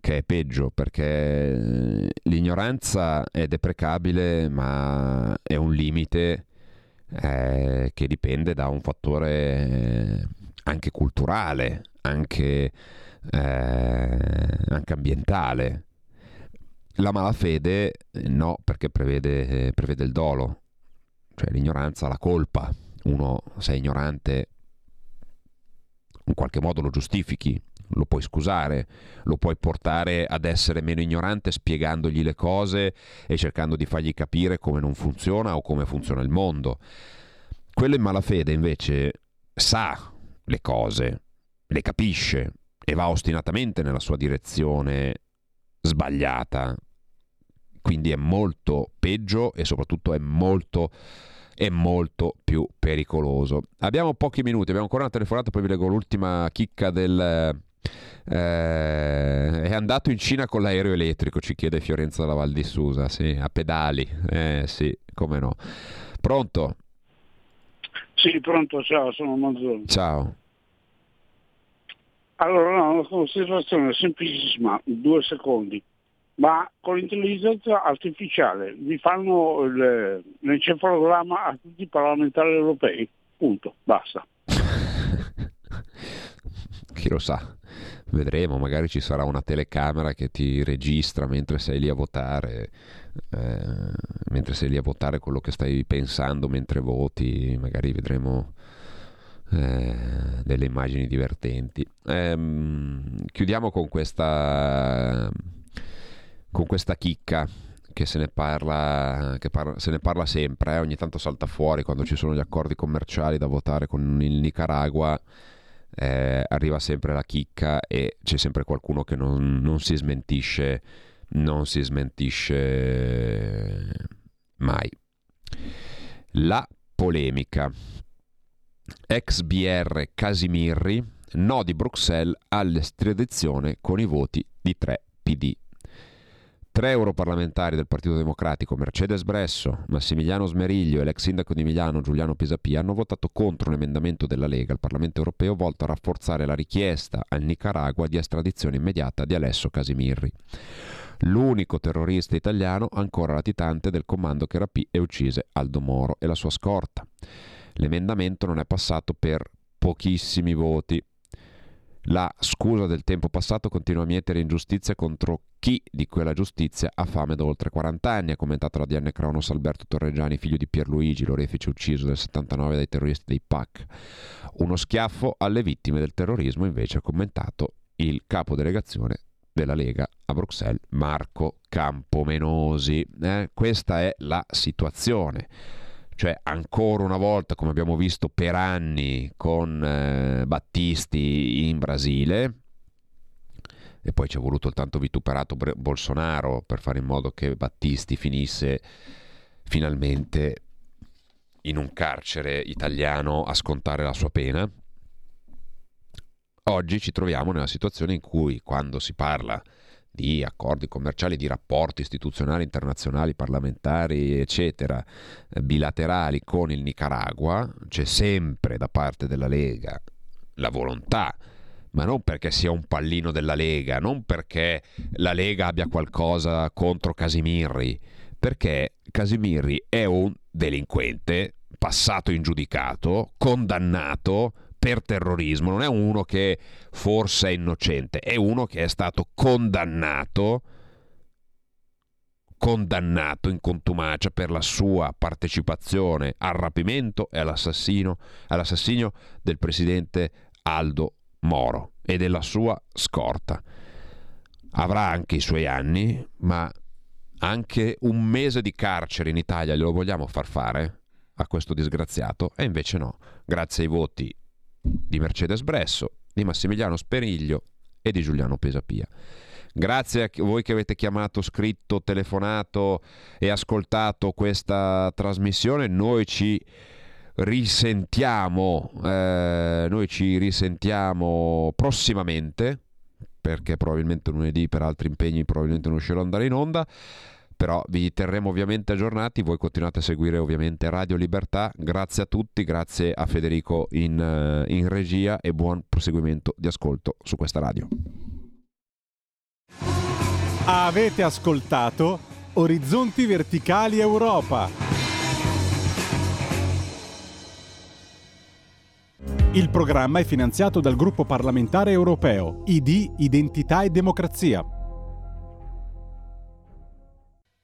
che 0.00 0.18
è 0.18 0.22
peggio 0.22 0.70
perché 0.70 2.10
l'ignoranza 2.24 3.24
è 3.30 3.46
deprecabile 3.46 4.50
ma 4.50 5.34
è 5.42 5.56
un 5.56 5.72
limite 5.72 6.44
eh, 7.22 7.90
che 7.94 8.06
dipende 8.06 8.52
da 8.52 8.68
un 8.68 8.82
fattore 8.82 10.28
anche 10.64 10.90
culturale, 10.90 11.82
anche, 12.02 12.70
eh, 13.30 13.38
anche 14.68 14.92
ambientale. 14.92 15.84
La 16.96 17.12
malafede 17.12 17.94
no 18.24 18.58
perché 18.62 18.90
prevede, 18.90 19.72
prevede 19.72 20.04
il 20.04 20.12
dolo, 20.12 20.64
cioè 21.34 21.50
l'ignoranza, 21.50 22.08
la 22.08 22.18
colpa 22.18 22.70
uno 23.04 23.40
sei 23.58 23.78
ignorante 23.78 24.48
in 26.24 26.34
qualche 26.34 26.60
modo 26.60 26.80
lo 26.80 26.90
giustifichi, 26.90 27.60
lo 27.94 28.04
puoi 28.06 28.22
scusare, 28.22 28.86
lo 29.24 29.36
puoi 29.36 29.56
portare 29.56 30.24
ad 30.24 30.44
essere 30.44 30.80
meno 30.80 31.00
ignorante 31.00 31.50
spiegandogli 31.50 32.22
le 32.22 32.34
cose 32.34 32.94
e 33.26 33.36
cercando 33.36 33.76
di 33.76 33.86
fargli 33.86 34.14
capire 34.14 34.58
come 34.58 34.80
non 34.80 34.94
funziona 34.94 35.56
o 35.56 35.62
come 35.62 35.84
funziona 35.84 36.22
il 36.22 36.28
mondo. 36.28 36.78
Quello 37.72 37.94
in 37.94 38.02
malafede 38.02 38.52
invece 38.52 39.12
sa 39.54 40.12
le 40.44 40.60
cose, 40.60 41.22
le 41.66 41.82
capisce 41.82 42.52
e 42.84 42.94
va 42.94 43.08
ostinatamente 43.08 43.82
nella 43.82 44.00
sua 44.00 44.16
direzione 44.16 45.14
sbagliata. 45.80 46.74
Quindi 47.80 48.12
è 48.12 48.16
molto 48.16 48.92
peggio 48.98 49.52
e 49.54 49.64
soprattutto 49.64 50.14
è 50.14 50.18
molto 50.18 50.90
è 51.54 51.68
molto 51.68 52.34
più 52.42 52.66
pericoloso. 52.78 53.62
Abbiamo 53.80 54.14
pochi 54.14 54.42
minuti, 54.42 54.70
abbiamo 54.70 54.82
ancora 54.82 55.02
una 55.02 55.10
telefonata, 55.10 55.50
poi 55.50 55.62
vi 55.62 55.68
leggo 55.68 55.86
l'ultima 55.86 56.48
chicca 56.52 56.90
del... 56.90 57.60
Eh, 58.24 59.62
è 59.62 59.74
andato 59.74 60.10
in 60.10 60.18
Cina 60.18 60.46
con 60.46 60.62
l'aereo 60.62 60.92
elettrico, 60.92 61.40
ci 61.40 61.54
chiede 61.54 61.80
Fiorenza 61.80 62.22
della 62.22 62.34
Val 62.34 62.52
di 62.52 62.62
Susa, 62.62 63.08
sì, 63.08 63.36
a 63.40 63.48
pedali, 63.48 64.08
eh 64.30 64.64
sì, 64.66 64.96
come 65.12 65.40
no. 65.40 65.54
Pronto? 66.20 66.76
Sì, 68.14 68.38
pronto, 68.40 68.82
ciao, 68.82 69.10
sono 69.12 69.36
Manzoni. 69.36 69.86
Ciao. 69.86 70.34
Allora, 72.36 72.76
no, 72.76 72.92
una 72.92 73.06
considerazione 73.08 73.92
semplicissima, 73.92 74.80
due 74.84 75.22
secondi 75.22 75.82
ma 76.36 76.70
con 76.80 76.96
l'intelligenza 76.96 77.82
artificiale 77.82 78.74
vi 78.78 78.98
fanno 78.98 79.62
il, 79.62 80.24
l'encefalogramma 80.40 81.44
a 81.44 81.58
tutti 81.60 81.82
i 81.82 81.88
parlamentari 81.88 82.54
europei. 82.54 83.08
Punto, 83.36 83.74
basta. 83.82 84.26
Chi 86.94 87.08
lo 87.08 87.18
sa, 87.18 87.56
vedremo, 88.10 88.58
magari 88.58 88.88
ci 88.88 89.00
sarà 89.00 89.24
una 89.24 89.42
telecamera 89.42 90.14
che 90.14 90.30
ti 90.30 90.62
registra 90.62 91.26
mentre 91.26 91.58
sei 91.58 91.80
lì 91.80 91.88
a 91.88 91.94
votare, 91.94 92.70
eh, 93.30 93.92
mentre 94.30 94.54
sei 94.54 94.68
lì 94.68 94.76
a 94.76 94.82
votare 94.82 95.18
quello 95.18 95.40
che 95.40 95.50
stai 95.50 95.84
pensando 95.84 96.48
mentre 96.48 96.80
voti, 96.80 97.58
magari 97.60 97.92
vedremo 97.92 98.52
eh, 99.50 99.96
delle 100.44 100.64
immagini 100.64 101.06
divertenti. 101.06 101.86
Eh, 102.04 102.38
chiudiamo 103.32 103.70
con 103.70 103.88
questa 103.88 105.30
con 106.52 106.66
questa 106.66 106.94
chicca 106.94 107.48
che 107.92 108.06
se 108.06 108.18
ne 108.18 108.28
parla, 108.28 109.36
parla, 109.50 109.78
se 109.78 109.90
ne 109.90 109.98
parla 109.98 110.26
sempre, 110.26 110.74
eh? 110.74 110.78
ogni 110.78 110.96
tanto 110.96 111.18
salta 111.18 111.46
fuori 111.46 111.82
quando 111.82 112.04
ci 112.04 112.16
sono 112.16 112.34
gli 112.34 112.38
accordi 112.38 112.74
commerciali 112.74 113.38
da 113.38 113.46
votare 113.46 113.86
con 113.86 114.20
il 114.22 114.40
Nicaragua. 114.40 115.20
Eh, 115.94 116.42
arriva 116.48 116.78
sempre 116.78 117.12
la 117.12 117.22
chicca 117.22 117.80
e 117.80 118.16
c'è 118.22 118.38
sempre 118.38 118.64
qualcuno 118.64 119.04
che 119.04 119.14
non, 119.14 119.60
non 119.60 119.78
si 119.78 119.94
smentisce, 119.94 120.82
non 121.30 121.66
si 121.66 121.82
smentisce 121.82 122.56
mai. 124.56 124.90
La 126.32 126.66
polemica. 126.94 127.70
Ex 129.06 129.42
BR 129.42 130.04
Casimirri, 130.14 131.04
no 131.32 131.62
di 131.62 131.74
Bruxelles 131.74 132.36
all'estradizione 132.48 133.76
con 133.80 134.00
i 134.00 134.06
voti 134.06 134.44
di 134.60 134.76
3 134.76 135.02
PD 135.22 135.54
Tre 136.72 136.90
europarlamentari 136.90 137.76
del 137.76 137.86
Partito 137.86 138.16
Democratico, 138.16 138.76
Mercedes 138.76 139.24
Bresso, 139.24 139.84
Massimiliano 139.88 140.46
Smeriglio 140.46 141.02
e 141.02 141.04
l'ex 141.04 141.20
sindaco 141.20 141.52
di 141.52 141.64
Milano 141.64 142.00
Giuliano 142.00 142.34
Pisapia, 142.34 142.80
hanno 142.80 142.94
votato 142.94 143.28
contro 143.30 143.68
un 143.68 143.74
emendamento 143.74 144.26
della 144.26 144.46
Lega 144.46 144.72
al 144.72 144.80
Parlamento 144.80 145.18
europeo 145.18 145.54
volto 145.54 145.84
a 145.84 145.88
rafforzare 145.88 146.46
la 146.46 146.54
richiesta 146.54 147.26
al 147.28 147.42
Nicaragua 147.42 148.06
di 148.06 148.16
estradizione 148.16 148.76
immediata 148.76 149.26
di 149.26 149.34
Alesso 149.34 149.68
Casimirri, 149.68 150.32
l'unico 151.18 151.78
terrorista 151.78 152.36
italiano 152.36 152.88
ancora 152.90 153.34
latitante 153.34 153.90
del 153.90 154.06
comando 154.06 154.46
che 154.46 154.56
rapì 154.56 154.88
e 154.90 154.98
uccise 154.98 155.48
Aldo 155.52 155.82
Moro 155.82 156.16
e 156.18 156.26
la 156.26 156.34
sua 156.34 156.48
scorta. 156.48 157.06
L'emendamento 157.74 158.46
non 158.46 158.58
è 158.58 158.64
passato 158.64 159.12
per 159.12 159.44
pochissimi 159.76 160.54
voti. 160.54 161.04
La 162.06 162.28
scusa 162.40 162.86
del 162.86 163.04
tempo 163.04 163.28
passato 163.28 163.68
continua 163.68 164.02
a 164.02 164.06
mietere 164.06 164.40
ingiustizia 164.40 164.96
contro 164.96 165.42
chi 165.60 165.80
di 165.88 166.08
quella 166.08 166.32
giustizia 166.32 166.90
ha 166.92 167.04
fame 167.04 167.36
da 167.36 167.44
oltre 167.44 167.70
40 167.70 168.10
anni, 168.10 168.32
ha 168.32 168.36
commentato 168.36 168.80
la 168.80 168.86
DN 168.86 169.10
Cronos 169.12 169.50
Alberto 169.50 169.84
Torreggiani, 169.86 170.36
figlio 170.36 170.56
di 170.56 170.66
Pierluigi, 170.66 171.24
l'orefice 171.24 171.70
ucciso 171.70 172.06
nel 172.06 172.16
79 172.16 172.74
dai 172.74 172.88
terroristi 172.88 173.24
dei 173.26 173.40
PAC. 173.46 173.84
Uno 174.54 174.74
schiaffo 174.74 175.36
alle 175.38 175.62
vittime 175.62 176.00
del 176.00 176.12
terrorismo, 176.14 176.66
invece, 176.66 176.98
ha 176.98 177.02
commentato 177.02 177.74
il 177.96 178.24
capo 178.26 178.56
delegazione 178.56 179.18
della 179.52 179.74
Lega 179.74 180.08
a 180.24 180.34
Bruxelles, 180.34 180.80
Marco 180.90 181.58
Campomenosi. 181.68 183.06
Eh, 183.22 183.50
questa 183.54 184.00
è 184.00 184.12
la 184.18 184.44
situazione. 184.48 185.46
Cioè, 186.22 186.38
ancora 186.44 187.02
una 187.02 187.16
volta, 187.16 187.56
come 187.56 187.70
abbiamo 187.70 187.96
visto 187.96 188.28
per 188.28 188.54
anni 188.54 189.32
con 189.36 189.82
eh, 189.84 190.46
Battisti 190.46 191.68
in 191.68 191.80
Brasile, 191.80 192.60
e 194.00 194.12
poi 194.12 194.28
ci 194.28 194.36
è 194.36 194.40
voluto 194.40 194.68
il 194.68 194.74
tanto 194.74 195.00
vituperato 195.00 195.56
Bolsonaro 195.56 196.62
per 196.62 196.78
fare 196.78 197.00
in 197.00 197.06
modo 197.06 197.32
che 197.32 197.56
Battisti 197.56 198.14
finisse 198.14 198.80
finalmente 199.64 200.62
in 201.62 201.76
un 201.76 201.92
carcere 201.92 202.60
italiano 202.60 203.42
a 203.42 203.54
scontare 203.54 204.04
la 204.04 204.12
sua 204.12 204.30
pena. 204.30 204.70
Oggi 206.70 207.00
ci 207.00 207.10
troviamo 207.10 207.50
nella 207.50 207.66
situazione 207.66 208.14
in 208.14 208.20
cui 208.20 208.60
quando 208.62 209.00
si 209.00 209.14
parla 209.14 209.60
di 210.14 210.44
accordi 210.44 210.88
commerciali, 210.88 211.36
di 211.36 211.46
rapporti 211.46 212.02
istituzionali, 212.02 212.62
internazionali, 212.62 213.34
parlamentari, 213.34 214.38
eccetera, 214.38 215.02
eh, 215.48 215.62
bilaterali 215.62 216.42
con 216.44 216.70
il 216.70 216.82
Nicaragua, 216.82 217.68
c'è 217.88 218.04
sempre 218.04 218.76
da 218.76 218.88
parte 218.88 219.26
della 219.26 219.48
Lega 219.48 220.00
la 220.56 220.68
volontà, 220.68 221.34
ma 221.92 222.04
non 222.04 222.20
perché 222.22 222.50
sia 222.50 222.70
un 222.70 222.84
pallino 222.84 223.30
della 223.30 223.54
Lega, 223.54 223.98
non 223.98 224.24
perché 224.24 224.82
la 225.12 225.32
Lega 225.32 225.66
abbia 225.66 225.88
qualcosa 225.88 226.70
contro 226.70 227.14
Casimirri, 227.14 227.98
perché 228.38 228.96
Casimirri 229.10 229.86
è 229.88 230.04
un 230.04 230.32
delinquente 230.50 231.54
passato 231.78 232.30
in 232.30 232.42
giudicato, 232.42 233.32
condannato 233.38 234.52
per 234.82 235.00
terrorismo, 235.00 235.70
non 235.70 235.82
è 235.82 235.86
uno 235.86 236.24
che 236.24 236.58
forse 236.90 237.50
è 237.50 237.52
innocente, 237.52 238.18
è 238.18 238.34
uno 238.34 238.66
che 238.66 238.82
è 238.82 238.88
stato 238.88 239.28
condannato 239.32 240.62
condannato 242.58 243.48
in 243.48 243.60
contumacia 243.60 244.30
per 244.30 244.50
la 244.50 244.60
sua 244.60 245.14
partecipazione 245.16 246.34
al 246.38 246.54
rapimento 246.54 247.28
e 247.30 247.38
all'assassinio 247.38 249.12
del 249.40 249.58
presidente 249.58 250.30
Aldo 250.62 251.14
Moro 251.40 251.92
e 252.02 252.16
della 252.16 252.42
sua 252.42 252.80
scorta. 252.92 253.62
Avrà 254.72 255.08
anche 255.08 255.36
i 255.36 255.40
suoi 255.40 255.66
anni, 255.66 256.24
ma 256.38 256.68
anche 257.38 257.98
un 258.00 258.20
mese 258.24 258.60
di 258.60 258.72
carcere 258.74 259.30
in 259.30 259.36
Italia 259.36 259.76
glielo 259.76 259.92
vogliamo 259.92 260.26
far 260.26 260.46
fare 260.46 261.02
a 261.34 261.46
questo 261.46 261.72
disgraziato? 261.72 262.50
E 262.56 262.64
invece 262.64 262.98
no, 262.98 263.18
grazie 263.44 263.84
ai 263.84 263.88
voti 263.88 264.34
di 264.82 265.18
Mercedes 265.20 265.62
Bresso, 265.62 266.10
di 266.34 266.44
Massimiliano 266.44 266.96
Speriglio 266.96 267.62
e 268.02 268.10
di 268.10 268.20
Giuliano 268.20 268.58
Pesapia. 268.58 269.06
Grazie 269.72 270.24
a 270.24 270.30
voi 270.38 270.62
che 270.62 270.72
avete 270.72 270.94
chiamato, 270.94 271.40
scritto, 271.40 272.02
telefonato 272.02 273.00
e 273.38 273.48
ascoltato 273.48 274.32
questa 274.32 275.10
trasmissione. 275.14 275.86
Noi 275.86 276.26
ci 276.26 276.60
risentiamo, 277.36 278.90
eh, 279.02 279.86
noi 279.88 280.06
ci 280.08 280.36
risentiamo 280.36 281.72
prossimamente 281.74 282.80
perché 283.40 283.76
probabilmente 283.76 284.30
lunedì 284.30 284.68
per 284.68 284.82
altri 284.82 285.08
impegni 285.08 285.44
probabilmente 285.44 285.88
non 285.88 285.96
riuscirò 285.96 286.20
ad 286.20 286.26
andare 286.26 286.46
in 286.46 286.52
onda 286.52 286.86
però 287.62 287.80
vi 287.90 288.12
terremo 288.12 288.48
ovviamente 288.48 288.90
aggiornati, 288.90 289.40
voi 289.42 289.56
continuate 289.56 290.00
a 290.00 290.02
seguire 290.02 290.36
ovviamente 290.36 290.90
Radio 290.90 291.14
Libertà, 291.14 291.70
grazie 291.76 292.24
a 292.24 292.26
tutti, 292.26 292.64
grazie 292.64 293.12
a 293.12 293.24
Federico 293.24 293.86
in, 293.90 294.18
eh, 294.18 294.64
in 294.74 294.88
regia 294.88 295.38
e 295.40 295.52
buon 295.52 295.80
proseguimento 295.88 296.54
di 296.56 296.66
ascolto 296.66 297.14
su 297.22 297.36
questa 297.36 297.60
radio. 297.60 297.86
Avete 300.64 301.22
ascoltato 301.22 302.18
Orizzonti 302.54 303.26
Verticali 303.26 304.00
Europa. 304.00 304.68
Il 309.52 309.70
programma 309.70 310.18
è 310.18 310.24
finanziato 310.24 310.80
dal 310.80 310.96
gruppo 310.96 311.24
parlamentare 311.24 311.92
europeo 311.92 312.64
ID 312.66 313.18
Identità 313.18 313.84
e 313.84 313.90
Democrazia 313.90 314.80